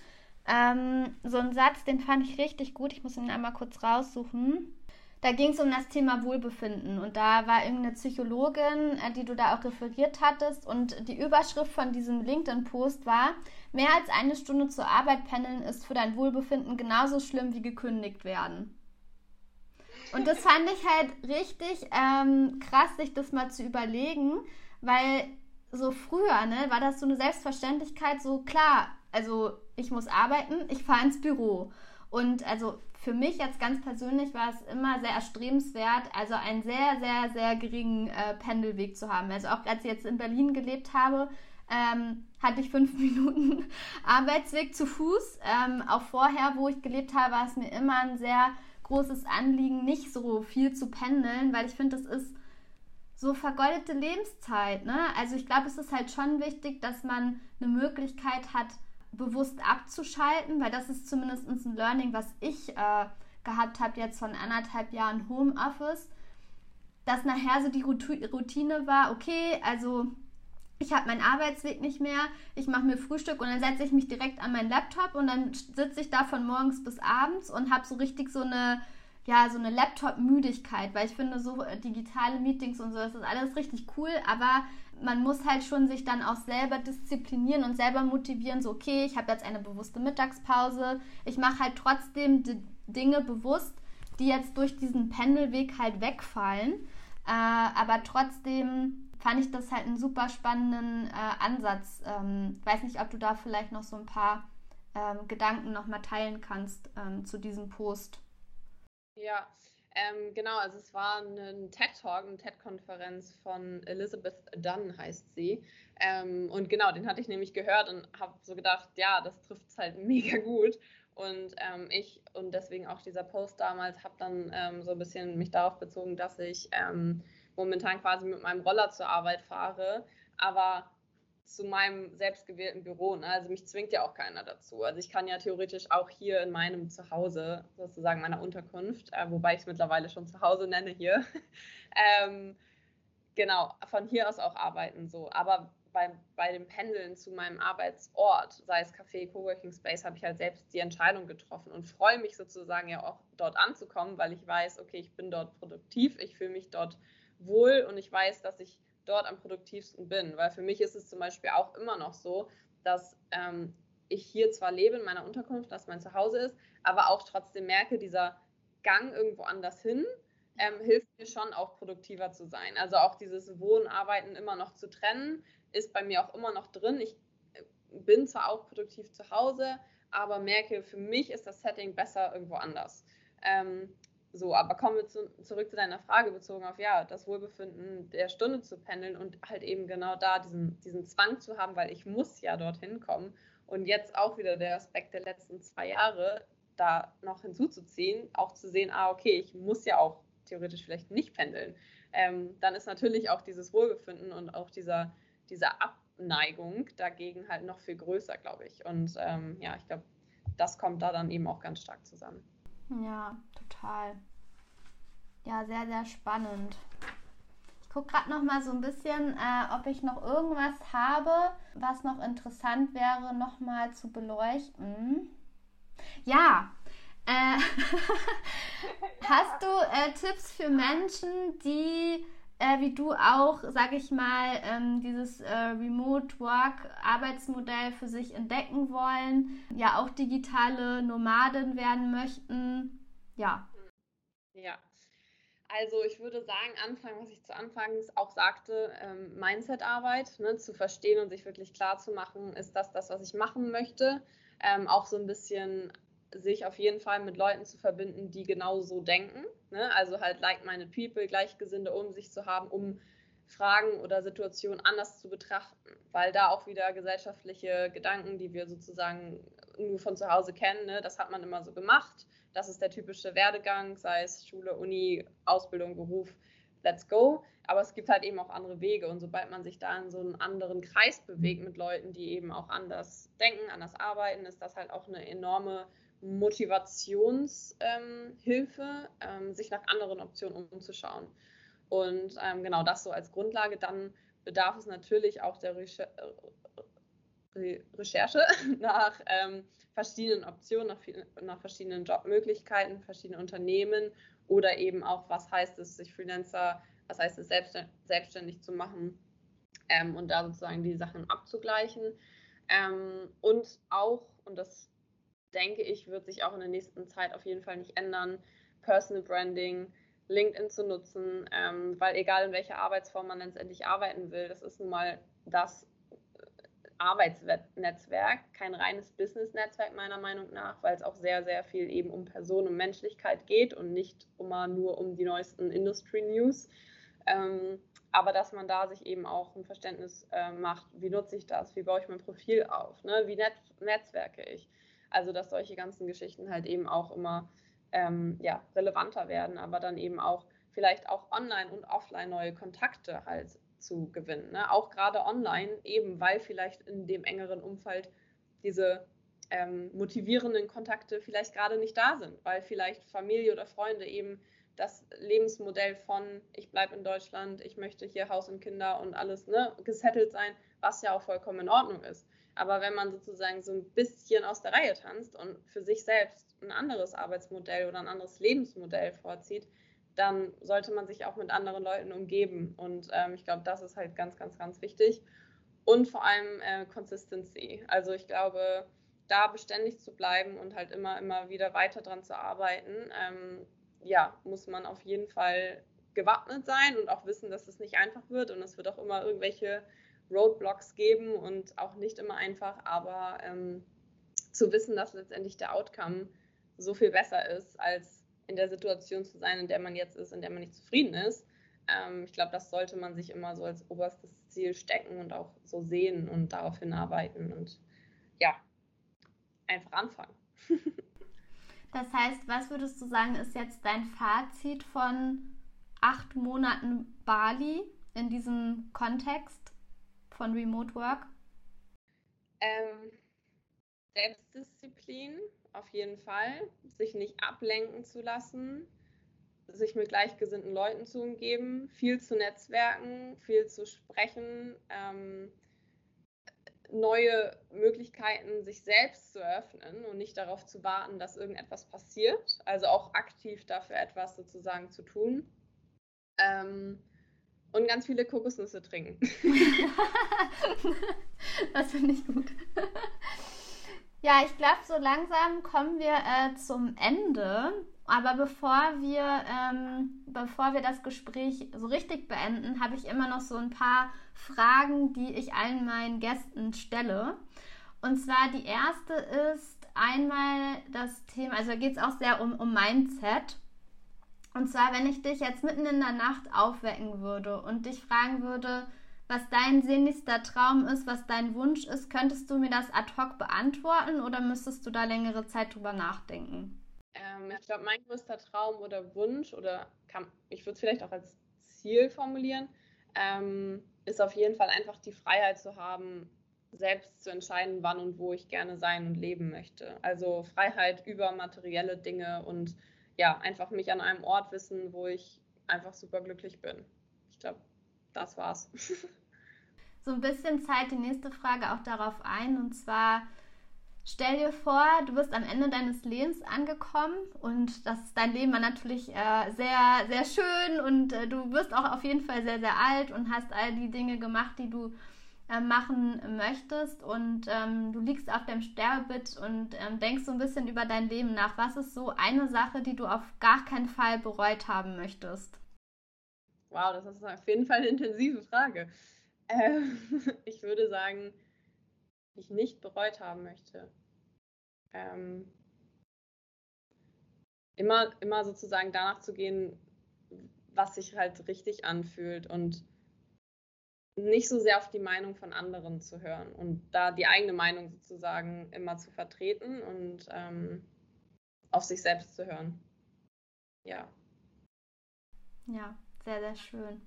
[0.50, 2.92] ähm, so einen Satz, den fand ich richtig gut.
[2.92, 4.74] Ich muss ihn einmal kurz raussuchen.
[5.20, 9.36] Da ging es um das Thema Wohlbefinden und da war irgendeine Psychologin, äh, die du
[9.36, 13.34] da auch referiert hattest und die Überschrift von diesem LinkedIn-Post war,
[13.72, 18.24] mehr als eine Stunde zur Arbeit pendeln ist für dein Wohlbefinden genauso schlimm wie gekündigt
[18.24, 18.74] werden.
[20.12, 24.40] Und das fand ich halt richtig ähm, krass, sich das mal zu überlegen,
[24.80, 25.28] weil
[25.70, 30.84] so früher, ne, war das so eine Selbstverständlichkeit, so klar, also ich muss arbeiten, ich
[30.84, 31.72] fahre ins Büro.
[32.10, 36.98] Und also für mich jetzt ganz persönlich war es immer sehr erstrebenswert, also einen sehr,
[37.00, 39.30] sehr, sehr geringen äh, Pendelweg zu haben.
[39.30, 41.30] Also auch als ich jetzt in Berlin gelebt habe,
[41.70, 43.64] ähm, hatte ich fünf Minuten
[44.04, 45.38] Arbeitsweg zu Fuß.
[45.44, 48.50] Ähm, auch vorher, wo ich gelebt habe, war es mir immer ein sehr
[48.82, 52.34] großes Anliegen, nicht so viel zu pendeln, weil ich finde, das ist
[53.14, 54.84] so vergeudete Lebenszeit.
[54.84, 54.98] Ne?
[55.16, 58.66] Also ich glaube, es ist halt schon wichtig, dass man eine Möglichkeit hat,
[59.12, 63.06] bewusst abzuschalten, weil das ist zumindest ein Learning, was ich äh,
[63.44, 66.08] gehabt habe jetzt von anderthalb Jahren Homeoffice,
[67.04, 70.06] dass nachher so die Routine war, okay, also
[70.78, 72.20] ich habe meinen Arbeitsweg nicht mehr,
[72.54, 75.52] ich mache mir Frühstück und dann setze ich mich direkt an meinen Laptop und dann
[75.52, 78.80] sitze ich da von morgens bis abends und habe so richtig so eine
[79.26, 83.22] ja, so eine Laptop-Müdigkeit, weil ich finde, so äh, digitale Meetings und so, das ist
[83.22, 84.64] alles richtig cool, aber
[85.02, 89.16] man muss halt schon sich dann auch selber disziplinieren und selber motivieren, so, okay, ich
[89.16, 93.74] habe jetzt eine bewusste Mittagspause, ich mache halt trotzdem die Dinge bewusst,
[94.18, 96.72] die jetzt durch diesen Pendelweg halt wegfallen,
[97.26, 102.02] äh, aber trotzdem fand ich das halt einen super spannenden äh, Ansatz.
[102.04, 104.48] Ähm, weiß nicht, ob du da vielleicht noch so ein paar
[104.94, 108.18] ähm, Gedanken nochmal teilen kannst ähm, zu diesem Post.
[109.14, 109.46] Ja,
[109.94, 115.64] ähm, genau, also es war ein TED-Talk, eine TED-Konferenz von Elizabeth Dunn heißt sie.
[116.00, 119.68] Ähm, und genau, den hatte ich nämlich gehört und habe so gedacht, ja, das trifft
[119.68, 120.78] es halt mega gut.
[121.14, 125.36] Und ähm, ich und deswegen auch dieser Post damals habe dann ähm, so ein bisschen
[125.36, 127.22] mich darauf bezogen, dass ich ähm,
[127.56, 130.06] momentan quasi mit meinem Roller zur Arbeit fahre,
[130.38, 130.88] aber
[131.50, 133.16] zu meinem selbstgewählten Büro.
[133.16, 133.26] Ne?
[133.26, 134.84] Also mich zwingt ja auch keiner dazu.
[134.84, 139.54] Also ich kann ja theoretisch auch hier in meinem Zuhause, sozusagen meiner Unterkunft, äh, wobei
[139.54, 141.24] ich es mittlerweile schon Zuhause nenne hier,
[142.22, 142.56] ähm,
[143.34, 145.28] genau, von hier aus auch arbeiten so.
[145.32, 150.22] Aber bei, bei dem Pendeln zu meinem Arbeitsort, sei es Café, Coworking Space, habe ich
[150.22, 154.46] halt selbst die Entscheidung getroffen und freue mich sozusagen ja auch dort anzukommen, weil ich
[154.46, 156.96] weiß, okay, ich bin dort produktiv, ich fühle mich dort
[157.40, 160.36] wohl und ich weiß, dass ich dort am produktivsten bin.
[160.36, 162.48] Weil für mich ist es zum Beispiel auch immer noch so,
[162.84, 163.74] dass ähm,
[164.08, 167.98] ich hier zwar lebe in meiner Unterkunft, dass mein Zuhause ist, aber auch trotzdem merke,
[167.98, 168.40] dieser
[168.82, 170.04] Gang irgendwo anders hin
[170.58, 172.76] ähm, hilft mir schon auch produktiver zu sein.
[172.76, 176.66] Also auch dieses Wohnen, Arbeiten immer noch zu trennen, ist bei mir auch immer noch
[176.68, 177.00] drin.
[177.00, 177.16] Ich
[177.54, 179.78] äh, bin zwar auch produktiv zu Hause,
[180.10, 183.04] aber merke, für mich ist das Setting besser irgendwo anders.
[183.42, 183.94] Ähm,
[184.32, 188.28] so, aber kommen wir zu, zurück zu deiner Frage bezogen auf ja, das Wohlbefinden der
[188.28, 192.06] Stunde zu pendeln und halt eben genau da diesen, diesen Zwang zu haben, weil ich
[192.06, 193.34] muss ja dorthin kommen.
[193.66, 196.44] Und jetzt auch wieder der Aspekt der letzten zwei Jahre
[196.76, 201.34] da noch hinzuzuziehen, auch zu sehen, ah, okay, ich muss ja auch theoretisch vielleicht nicht
[201.34, 201.74] pendeln.
[202.12, 205.12] Ähm, dann ist natürlich auch dieses Wohlbefinden und auch dieser,
[205.48, 208.84] diese Abneigung dagegen halt noch viel größer, glaube ich.
[208.84, 210.04] Und ähm, ja, ich glaube,
[210.56, 212.42] das kommt da dann eben auch ganz stark zusammen.
[212.90, 214.16] Ja, total.
[215.44, 216.76] Ja, sehr, sehr spannend.
[217.82, 222.04] Ich gucke gerade noch mal so ein bisschen, äh, ob ich noch irgendwas habe, was
[222.04, 225.28] noch interessant wäre, noch mal zu beleuchten.
[226.24, 226.70] Ja,
[227.26, 227.58] äh,
[229.28, 232.24] hast du äh, Tipps für Menschen, die
[232.60, 238.34] äh, wie du auch, sage ich mal, ähm, dieses äh, Remote Work Arbeitsmodell für sich
[238.34, 243.06] entdecken wollen, ja auch digitale Nomaden werden möchten.
[243.36, 243.66] Ja.
[244.52, 244.78] Ja.
[245.68, 250.74] Also ich würde sagen, Anfang, was ich zu Anfangs auch sagte, ähm, Mindset-Arbeit, ne, zu
[250.74, 254.20] verstehen und sich wirklich klar zu machen, ist das das, was ich machen möchte.
[254.62, 255.92] Ähm, auch so ein bisschen
[256.32, 259.44] sich auf jeden Fall mit Leuten zu verbinden, die genau so denken.
[259.70, 259.94] Ne?
[259.94, 263.00] Also halt like-minded people, Gleichgesinnte um sich zu haben, um
[263.46, 269.44] Fragen oder Situationen anders zu betrachten, weil da auch wieder gesellschaftliche Gedanken, die wir sozusagen
[269.76, 271.00] nur von zu Hause kennen, ne?
[271.00, 272.26] das hat man immer so gemacht.
[272.52, 276.34] Das ist der typische Werdegang, sei es Schule, Uni, Ausbildung, Beruf,
[276.82, 277.44] let's go.
[277.66, 279.08] Aber es gibt halt eben auch andere Wege.
[279.08, 282.50] Und sobald man sich da in so einen anderen Kreis bewegt mit Leuten, die eben
[282.50, 285.86] auch anders denken, anders arbeiten, ist das halt auch eine enorme
[286.22, 291.26] Motivationshilfe, ähm, sich nach anderen Optionen umzuschauen.
[291.88, 293.76] Und ähm, genau das so als Grundlage.
[293.76, 294.14] Dann
[294.44, 296.08] bedarf es natürlich auch der Recher
[297.54, 298.40] Recherche
[298.78, 299.64] nach ähm,
[299.94, 301.00] verschiedenen Optionen, nach,
[301.42, 304.12] nach, verschiedenen Jobmöglichkeiten, verschiedenen Unternehmen
[304.46, 309.18] oder eben auch, was heißt es, sich Freelancer, was heißt es, selbstständig, selbstständig zu machen
[309.88, 312.02] ähm, und da sozusagen die Sachen abzugleichen.
[312.68, 314.89] Ähm, und auch, und das
[315.54, 318.38] denke ich, wird sich auch in der nächsten Zeit auf jeden Fall nicht ändern.
[318.82, 319.92] Personal Branding,
[320.28, 324.80] LinkedIn zu nutzen, ähm, weil egal in welcher Arbeitsform man letztendlich arbeiten will, das ist
[324.80, 326.16] nun mal das äh,
[326.98, 332.24] Arbeitsnetzwerk, kein reines Business-Netzwerk meiner Meinung nach, weil es auch sehr, sehr viel eben um
[332.24, 336.68] Person und Menschlichkeit geht und nicht immer nur um die neuesten Industry-News.
[337.26, 337.80] Ähm,
[338.12, 341.76] aber dass man da sich eben auch ein Verständnis äh, macht, wie nutze ich das,
[341.76, 343.22] wie baue ich mein Profil auf, ne?
[343.26, 344.68] wie net netzwerke ich.
[345.10, 347.48] Also dass solche ganzen Geschichten halt eben auch immer
[347.92, 353.24] ähm, ja, relevanter werden, aber dann eben auch vielleicht auch online und offline neue Kontakte
[353.26, 354.52] halt zu gewinnen.
[354.52, 354.70] Ne?
[354.70, 358.10] Auch gerade online, eben weil vielleicht in dem engeren Umfeld
[358.62, 359.06] diese
[359.50, 364.40] ähm, motivierenden Kontakte vielleicht gerade nicht da sind, weil vielleicht Familie oder Freunde eben
[364.76, 369.46] das Lebensmodell von ich bleibe in Deutschland, ich möchte hier Haus und Kinder und alles
[369.46, 372.26] ne, gesettelt sein, was ja auch vollkommen in Ordnung ist.
[372.54, 376.56] Aber wenn man sozusagen so ein bisschen aus der Reihe tanzt und für sich selbst
[376.62, 379.66] ein anderes Arbeitsmodell oder ein anderes Lebensmodell vorzieht,
[380.16, 382.74] dann sollte man sich auch mit anderen Leuten umgeben.
[382.76, 385.22] Und ähm, ich glaube, das ist halt ganz, ganz, ganz wichtig.
[385.84, 387.82] Und vor allem äh, Consistency.
[387.88, 388.86] Also ich glaube,
[389.28, 393.66] da beständig zu bleiben und halt immer, immer wieder weiter dran zu arbeiten, ähm,
[394.02, 395.82] ja, muss man auf jeden Fall
[396.14, 398.50] gewappnet sein und auch wissen, dass es nicht einfach wird.
[398.50, 399.82] Und es wird auch immer irgendwelche
[400.30, 403.84] Roadblocks geben und auch nicht immer einfach, aber ähm,
[404.52, 406.28] zu wissen, dass letztendlich der Outcome
[406.76, 410.32] so viel besser ist, als in der Situation zu sein, in der man jetzt ist,
[410.32, 411.46] in der man nicht zufrieden ist.
[411.88, 415.52] Ähm, ich glaube, das sollte man sich immer so als oberstes Ziel stecken und auch
[415.64, 417.80] so sehen und darauf hinarbeiten und
[418.40, 418.56] ja,
[419.66, 420.34] einfach anfangen.
[421.92, 425.56] das heißt, was würdest du sagen, ist jetzt dein Fazit von
[426.00, 427.82] acht Monaten Bali
[428.14, 429.72] in diesem Kontext
[430.40, 431.26] von Remote Work?
[432.62, 433.12] Ähm,
[434.14, 435.38] Selbstdisziplin
[435.74, 436.66] auf jeden Fall,
[436.96, 438.88] sich nicht ablenken zu lassen,
[439.68, 445.52] sich mit gleichgesinnten Leuten zu umgeben, viel zu netzwerken, viel zu sprechen, ähm,
[446.90, 452.58] neue Möglichkeiten sich selbst zu öffnen und nicht darauf zu warten, dass irgendetwas passiert.
[452.64, 455.46] Also auch aktiv dafür etwas sozusagen zu tun.
[456.38, 456.98] Ähm,
[457.72, 459.18] und ganz viele Kokosnüsse trinken.
[461.72, 462.46] das finde ich gut.
[464.22, 467.72] Ja, ich glaube, so langsam kommen wir äh, zum Ende.
[468.04, 473.40] Aber bevor wir, ähm, bevor wir das Gespräch so richtig beenden, habe ich immer noch
[473.40, 477.36] so ein paar Fragen, die ich allen meinen Gästen stelle.
[478.02, 479.14] Und zwar die erste
[479.54, 483.59] ist einmal das Thema, also da geht es auch sehr um, um Mindset.
[484.54, 488.42] Und zwar, wenn ich dich jetzt mitten in der Nacht aufwecken würde und dich fragen
[488.42, 488.86] würde,
[489.28, 493.38] was dein sehnlichster Traum ist, was dein Wunsch ist, könntest du mir das ad hoc
[493.38, 496.84] beantworten oder müsstest du da längere Zeit drüber nachdenken?
[497.14, 501.12] Ähm, ich glaube, mein größter Traum oder Wunsch oder kann, ich würde es vielleicht auch
[501.12, 501.36] als
[501.68, 502.68] Ziel formulieren,
[503.14, 506.28] ähm, ist auf jeden Fall einfach die Freiheit zu haben,
[506.72, 509.96] selbst zu entscheiden, wann und wo ich gerne sein und leben möchte.
[510.02, 512.74] Also Freiheit über materielle Dinge und
[513.20, 516.86] ja, einfach mich an einem Ort wissen, wo ich einfach super glücklich bin.
[517.30, 517.60] Ich glaube,
[518.14, 518.70] das war's.
[520.06, 522.56] so ein bisschen zahlt die nächste Frage auch darauf ein.
[522.56, 523.20] Und zwar,
[524.06, 528.60] stell dir vor, du bist am Ende deines Lebens angekommen und das dein Leben war
[528.60, 532.78] natürlich äh, sehr, sehr schön und äh, du wirst auch auf jeden Fall sehr, sehr
[532.78, 534.94] alt und hast all die Dinge gemacht, die du
[535.50, 540.38] äh, machen möchtest und ähm, du liegst auf deinem Sterbebett und ähm, denkst so ein
[540.38, 541.58] bisschen über dein Leben nach.
[541.58, 545.58] Was ist so eine Sache, die du auf gar keinen Fall bereut haben möchtest?
[546.68, 548.88] Wow, das ist auf jeden Fall eine intensive Frage.
[549.48, 549.80] Äh,
[550.44, 551.32] ich würde sagen,
[552.36, 553.90] ich nicht bereut haben möchte.
[554.92, 555.50] Ähm,
[557.76, 559.78] immer, immer sozusagen danach zu gehen,
[560.74, 562.84] was sich halt richtig anfühlt und
[564.16, 567.90] nicht so sehr auf die Meinung von anderen zu hören und da die eigene Meinung
[567.90, 570.84] sozusagen immer zu vertreten und ähm,
[571.70, 572.78] auf sich selbst zu hören.
[573.84, 574.08] Ja.
[575.66, 577.02] Ja, sehr, sehr schön.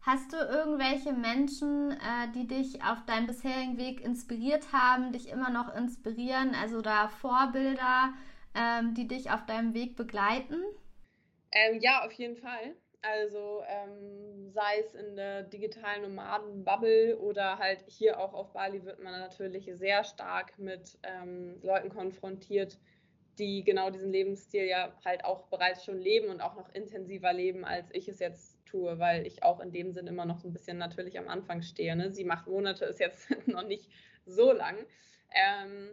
[0.00, 5.48] Hast du irgendwelche Menschen, äh, die dich auf deinem bisherigen Weg inspiriert haben, dich immer
[5.48, 8.12] noch inspirieren, also da Vorbilder,
[8.54, 10.62] ähm, die dich auf deinem Weg begleiten?
[11.52, 12.76] Ähm, ja, auf jeden Fall.
[13.04, 18.98] Also ähm, sei es in der digitalen Nomaden-Bubble oder halt hier auch auf Bali wird
[18.98, 22.78] man natürlich sehr stark mit ähm, Leuten konfrontiert,
[23.38, 27.66] die genau diesen Lebensstil ja halt auch bereits schon leben und auch noch intensiver leben,
[27.66, 30.54] als ich es jetzt tue, weil ich auch in dem Sinn immer noch so ein
[30.54, 31.94] bisschen natürlich am Anfang stehe.
[31.96, 32.10] Ne?
[32.10, 33.90] Sieben, acht Monate ist jetzt noch nicht
[34.24, 34.78] so lang.
[35.30, 35.90] Ähm,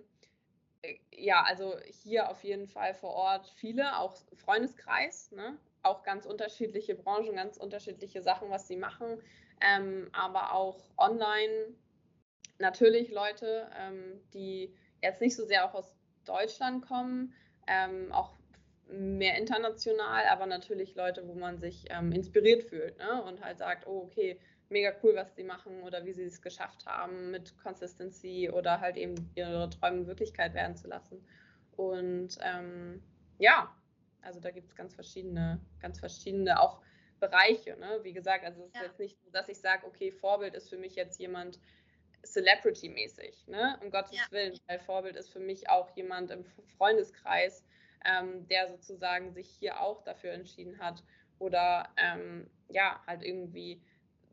[1.12, 5.58] ja, also hier auf jeden Fall vor Ort viele, auch Freundeskreis, ne?
[5.84, 9.22] Auch ganz unterschiedliche Branchen, ganz unterschiedliche Sachen, was sie machen,
[9.62, 11.76] ähm, aber auch online
[12.60, 17.34] natürlich Leute, ähm, die jetzt nicht so sehr auch aus Deutschland kommen,
[17.68, 18.34] ähm, auch
[18.88, 23.24] mehr international, aber natürlich Leute, wo man sich ähm, inspiriert fühlt ne?
[23.24, 26.86] und halt sagt, oh, okay, mega cool, was sie machen oder wie sie es geschafft
[26.86, 31.26] haben mit Consistency oder halt eben ihre Träume Wirklichkeit werden zu lassen.
[31.76, 33.02] Und ähm,
[33.38, 33.74] ja,
[34.22, 36.82] also da gibt es ganz verschiedene, ganz verschiedene auch
[37.20, 37.78] Bereiche.
[37.78, 38.00] Ne?
[38.04, 38.84] Wie gesagt, also es ist ja.
[38.84, 41.60] jetzt nicht so, dass ich sage, okay, Vorbild ist für mich jetzt jemand
[42.24, 43.80] Celebrity-mäßig, ne?
[43.82, 44.24] um Gottes ja.
[44.32, 46.44] Willen, weil Vorbild ist für mich auch jemand im
[46.78, 47.64] Freundeskreis,
[48.06, 51.04] ähm, der sozusagen sich hier auch dafür entschieden hat
[51.40, 53.82] oder ähm, ja, halt irgendwie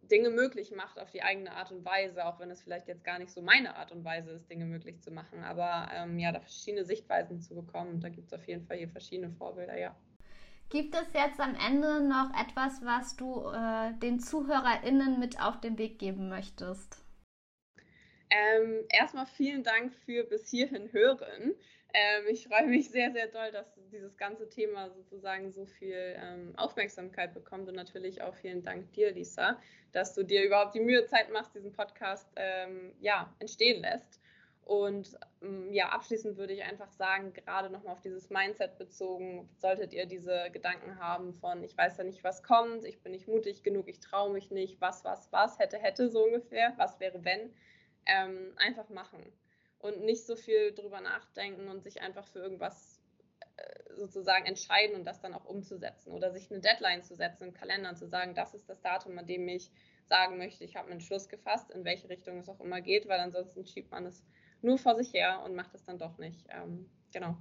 [0.08, 3.18] Dinge möglich macht auf die eigene Art und Weise, auch wenn es vielleicht jetzt gar
[3.18, 5.44] nicht so meine Art und Weise ist, Dinge möglich zu machen.
[5.44, 8.88] Aber ähm, ja, da verschiedene Sichtweisen zu bekommen, da gibt es auf jeden Fall hier
[8.88, 9.94] verschiedene Vorbilder, ja.
[10.70, 15.78] Gibt es jetzt am Ende noch etwas, was du äh, den ZuhörerInnen mit auf den
[15.78, 17.02] Weg geben möchtest?
[18.30, 21.54] Ähm, erstmal vielen Dank für bis hierhin hören.
[21.94, 26.52] Ähm, ich freue mich sehr, sehr doll, dass dieses ganze Thema sozusagen so viel ähm,
[26.56, 29.58] Aufmerksamkeit bekommt und natürlich auch vielen Dank dir, Lisa,
[29.92, 34.20] dass du dir überhaupt die Mühe Zeit machst, diesen Podcast ähm, ja, entstehen lässt.
[34.68, 39.94] Und ähm, ja, abschließend würde ich einfach sagen, gerade nochmal auf dieses Mindset bezogen, solltet
[39.94, 43.62] ihr diese Gedanken haben von, ich weiß ja nicht, was kommt, ich bin nicht mutig
[43.62, 47.50] genug, ich traue mich nicht, was, was, was, hätte, hätte so ungefähr, was wäre, wenn,
[48.04, 49.32] ähm, einfach machen
[49.78, 53.00] und nicht so viel drüber nachdenken und sich einfach für irgendwas
[53.56, 57.54] äh, sozusagen entscheiden und das dann auch umzusetzen oder sich eine Deadline zu setzen im
[57.54, 59.70] Kalender und zu sagen, das ist das Datum, an dem ich
[60.08, 63.20] sagen möchte, ich habe einen Entschluss gefasst, in welche Richtung es auch immer geht, weil
[63.20, 64.24] ansonsten schiebt man es
[64.62, 66.46] nur vor sich her und macht es dann doch nicht.
[66.48, 67.36] Ähm, genau.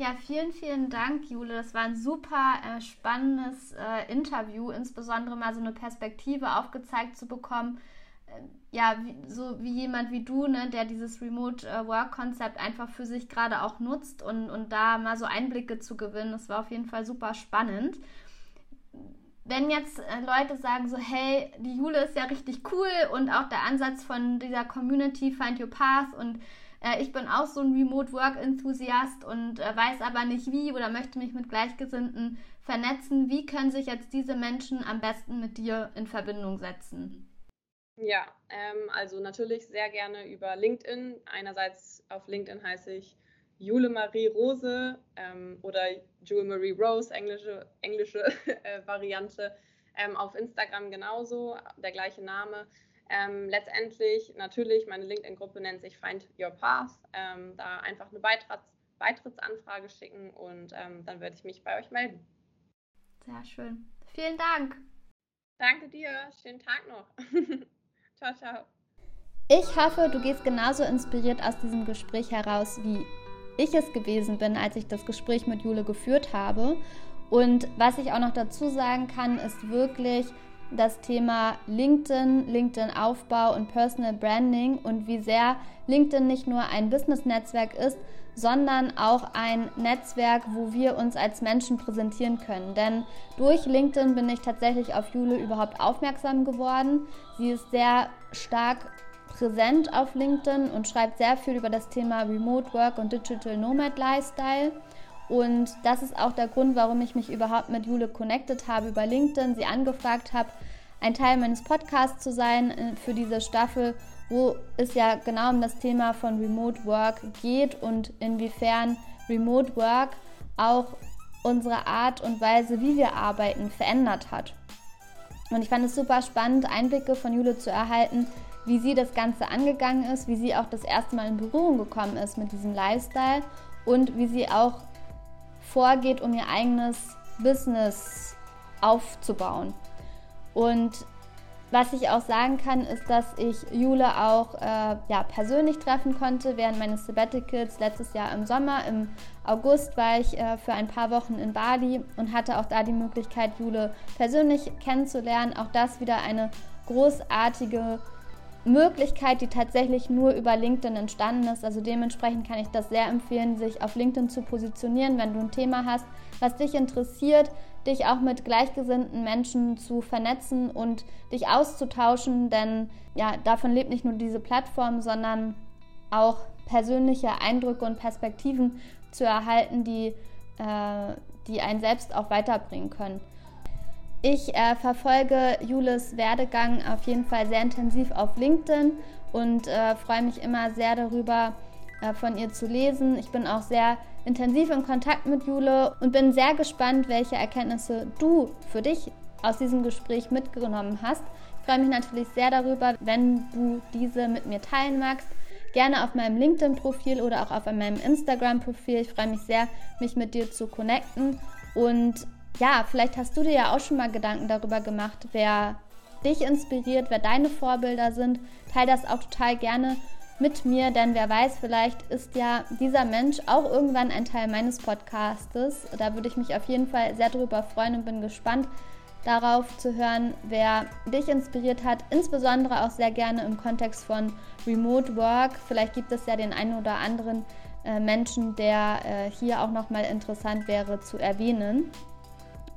[0.00, 1.54] Ja, vielen, vielen Dank, Jule.
[1.54, 7.26] Das war ein super äh, spannendes äh, Interview, insbesondere mal so eine Perspektive aufgezeigt zu
[7.26, 7.80] bekommen,
[8.72, 13.62] ja, so wie jemand wie du, ne, der dieses Remote äh, einfach für sich gerade
[13.62, 16.32] auch nutzt und, und da mal so Einblicke zu gewinnen.
[16.32, 17.98] Das war auf jeden Fall super spannend.
[19.44, 23.48] Wenn jetzt äh, Leute sagen so, hey, die Jule ist ja richtig cool und auch
[23.48, 26.40] der Ansatz von dieser Community Find Your Path und
[26.80, 30.72] äh, ich bin auch so ein Remote Work Enthusiast und äh, weiß aber nicht wie
[30.72, 33.28] oder möchte mich mit Gleichgesinnten vernetzen.
[33.28, 37.29] Wie können sich jetzt diese Menschen am besten mit dir in Verbindung setzen?
[38.02, 41.20] Ja, ähm, also natürlich sehr gerne über LinkedIn.
[41.26, 43.18] Einerseits auf LinkedIn heiße ich
[43.58, 45.82] Jule Marie Rose ähm, oder
[46.24, 48.20] Jule Marie Rose, englische, englische
[48.64, 49.54] äh, Variante.
[49.96, 52.66] Ähm, auf Instagram genauso, der gleiche Name.
[53.10, 56.92] Ähm, letztendlich natürlich, meine LinkedIn-Gruppe nennt sich Find Your Path.
[57.12, 58.64] Ähm, da einfach eine Beitritts
[58.98, 62.24] Beitrittsanfrage schicken und ähm, dann werde ich mich bei euch melden.
[63.24, 63.90] Sehr schön.
[64.14, 64.76] Vielen Dank.
[65.58, 66.30] Danke dir.
[66.42, 67.06] Schönen Tag noch.
[68.22, 68.64] Ciao, ciao.
[69.48, 73.06] Ich hoffe, du gehst genauso inspiriert aus diesem Gespräch heraus, wie
[73.56, 76.76] ich es gewesen bin, als ich das Gespräch mit Jule geführt habe.
[77.30, 80.26] Und was ich auch noch dazu sagen kann, ist wirklich
[80.70, 85.56] das Thema LinkedIn, LinkedIn-Aufbau und Personal Branding und wie sehr
[85.86, 87.98] LinkedIn nicht nur ein Business-Netzwerk ist,
[88.34, 92.74] sondern auch ein Netzwerk, wo wir uns als Menschen präsentieren können.
[92.74, 93.04] Denn
[93.36, 97.06] durch LinkedIn bin ich tatsächlich auf Jule überhaupt aufmerksam geworden.
[97.38, 98.78] Sie ist sehr stark
[99.36, 103.98] präsent auf LinkedIn und schreibt sehr viel über das Thema Remote Work und Digital Nomad
[103.98, 104.72] Lifestyle.
[105.30, 109.06] Und das ist auch der Grund, warum ich mich überhaupt mit Jule connected habe über
[109.06, 110.50] LinkedIn, sie angefragt habe,
[111.00, 113.94] ein Teil meines Podcasts zu sein äh, für diese Staffel
[114.30, 118.96] wo es ja genau um das Thema von Remote Work geht und inwiefern
[119.28, 120.10] Remote Work
[120.56, 120.86] auch
[121.42, 124.54] unsere Art und Weise, wie wir arbeiten, verändert hat.
[125.50, 128.26] Und ich fand es super spannend, Einblicke von Jule zu erhalten,
[128.66, 132.16] wie sie das Ganze angegangen ist, wie sie auch das erste Mal in Berührung gekommen
[132.16, 133.42] ist mit diesem Lifestyle
[133.84, 134.74] und wie sie auch
[135.72, 138.36] vorgeht, um ihr eigenes Business
[138.80, 139.74] aufzubauen.
[140.54, 140.92] Und
[141.70, 146.56] was ich auch sagen kann, ist, dass ich Jule auch äh, ja, persönlich treffen konnte
[146.56, 148.84] während meines Sabbaticals letztes Jahr im Sommer.
[148.88, 149.08] Im
[149.44, 152.92] August war ich äh, für ein paar Wochen in Bali und hatte auch da die
[152.92, 155.56] Möglichkeit, Jule persönlich kennenzulernen.
[155.56, 156.50] Auch das wieder eine
[156.86, 158.00] großartige
[158.64, 161.64] Möglichkeit, die tatsächlich nur über LinkedIn entstanden ist.
[161.64, 165.50] Also dementsprechend kann ich das sehr empfehlen, sich auf LinkedIn zu positionieren, wenn du ein
[165.50, 166.04] Thema hast,
[166.40, 167.50] was dich interessiert,
[167.86, 174.04] dich auch mit gleichgesinnten Menschen zu vernetzen und dich auszutauschen, denn ja, davon lebt nicht
[174.04, 175.54] nur diese Plattform, sondern
[176.10, 178.80] auch persönliche Eindrücke und Perspektiven
[179.10, 180.14] zu erhalten, die,
[180.58, 181.14] äh,
[181.46, 183.20] die einen selbst auch weiterbringen können.
[184.22, 188.92] Ich äh, verfolge Jules Werdegang auf jeden Fall sehr intensiv auf LinkedIn
[189.32, 191.54] und äh, freue mich immer sehr darüber,
[192.02, 193.18] äh, von ihr zu lesen.
[193.18, 193.96] Ich bin auch sehr
[194.26, 199.10] intensiv in Kontakt mit Jule und bin sehr gespannt, welche Erkenntnisse du für dich
[199.42, 201.22] aus diesem Gespräch mitgenommen hast.
[201.60, 205.28] Ich freue mich natürlich sehr darüber, wenn du diese mit mir teilen magst.
[205.72, 208.96] Gerne auf meinem LinkedIn-Profil oder auch auf meinem Instagram-Profil.
[208.96, 209.68] Ich freue mich sehr,
[210.00, 211.38] mich mit dir zu connecten.
[211.74, 212.26] Und
[212.58, 215.76] ja, vielleicht hast du dir ja auch schon mal Gedanken darüber gemacht, wer
[216.24, 218.40] dich inspiriert, wer deine Vorbilder sind.
[218.72, 219.96] Teil das auch total gerne
[220.38, 224.78] mit mir, denn wer weiß, vielleicht ist ja dieser Mensch auch irgendwann ein Teil meines
[224.78, 225.86] Podcastes.
[225.98, 228.66] Da würde ich mich auf jeden Fall sehr darüber freuen und bin gespannt
[229.24, 234.32] darauf zu hören, wer dich inspiriert hat, insbesondere auch sehr gerne im Kontext von
[234.66, 235.52] Remote Work.
[235.68, 237.44] Vielleicht gibt es ja den einen oder anderen
[237.84, 241.90] äh, Menschen, der äh, hier auch nochmal interessant wäre zu erwähnen.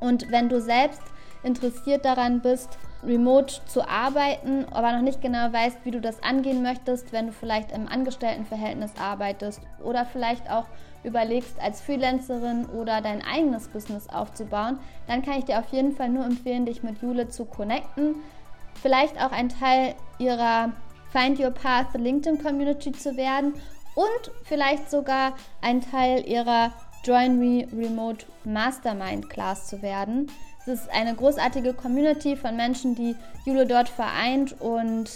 [0.03, 1.01] Und wenn du selbst
[1.43, 6.61] interessiert daran bist, remote zu arbeiten, aber noch nicht genau weißt, wie du das angehen
[6.61, 10.65] möchtest, wenn du vielleicht im Angestelltenverhältnis arbeitest oder vielleicht auch
[11.05, 14.77] überlegst, als Freelancerin oder dein eigenes Business aufzubauen,
[15.07, 18.15] dann kann ich dir auf jeden Fall nur empfehlen, dich mit Jule zu connecten.
[18.81, 20.73] Vielleicht auch ein Teil ihrer
[21.13, 23.53] Find Your Path LinkedIn Community zu werden
[23.95, 26.73] und vielleicht sogar ein Teil ihrer
[27.03, 30.31] Join Me Remote Mastermind Class zu werden.
[30.61, 35.11] Es ist eine großartige Community von Menschen, die Jule dort vereint und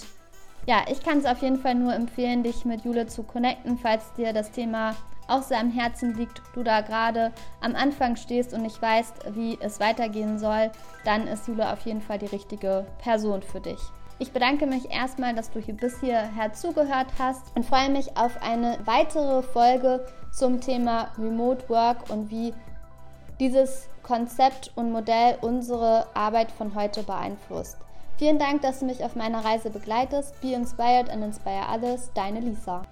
[0.65, 4.11] ja, ich kann es auf jeden Fall nur empfehlen, dich mit Jule zu connecten, falls
[4.17, 4.97] dir das Thema
[5.29, 7.31] auch sehr am Herzen liegt, du da gerade
[7.61, 10.71] am Anfang stehst und nicht weißt, wie es weitergehen soll,
[11.05, 13.79] dann ist Jule auf jeden Fall die richtige Person für dich.
[14.19, 18.41] Ich bedanke mich erstmal, dass du hier bis hierher zugehört hast und freue mich auf
[18.41, 20.05] eine weitere Folge
[20.37, 22.53] zum Thema Remote Work und wie
[23.39, 27.77] dieses Konzept und Modell unsere Arbeit von heute beeinflusst.
[28.17, 30.39] Vielen Dank, dass du mich auf meiner Reise begleitest.
[30.41, 32.11] Be inspired and inspire others.
[32.13, 32.83] Deine Lisa.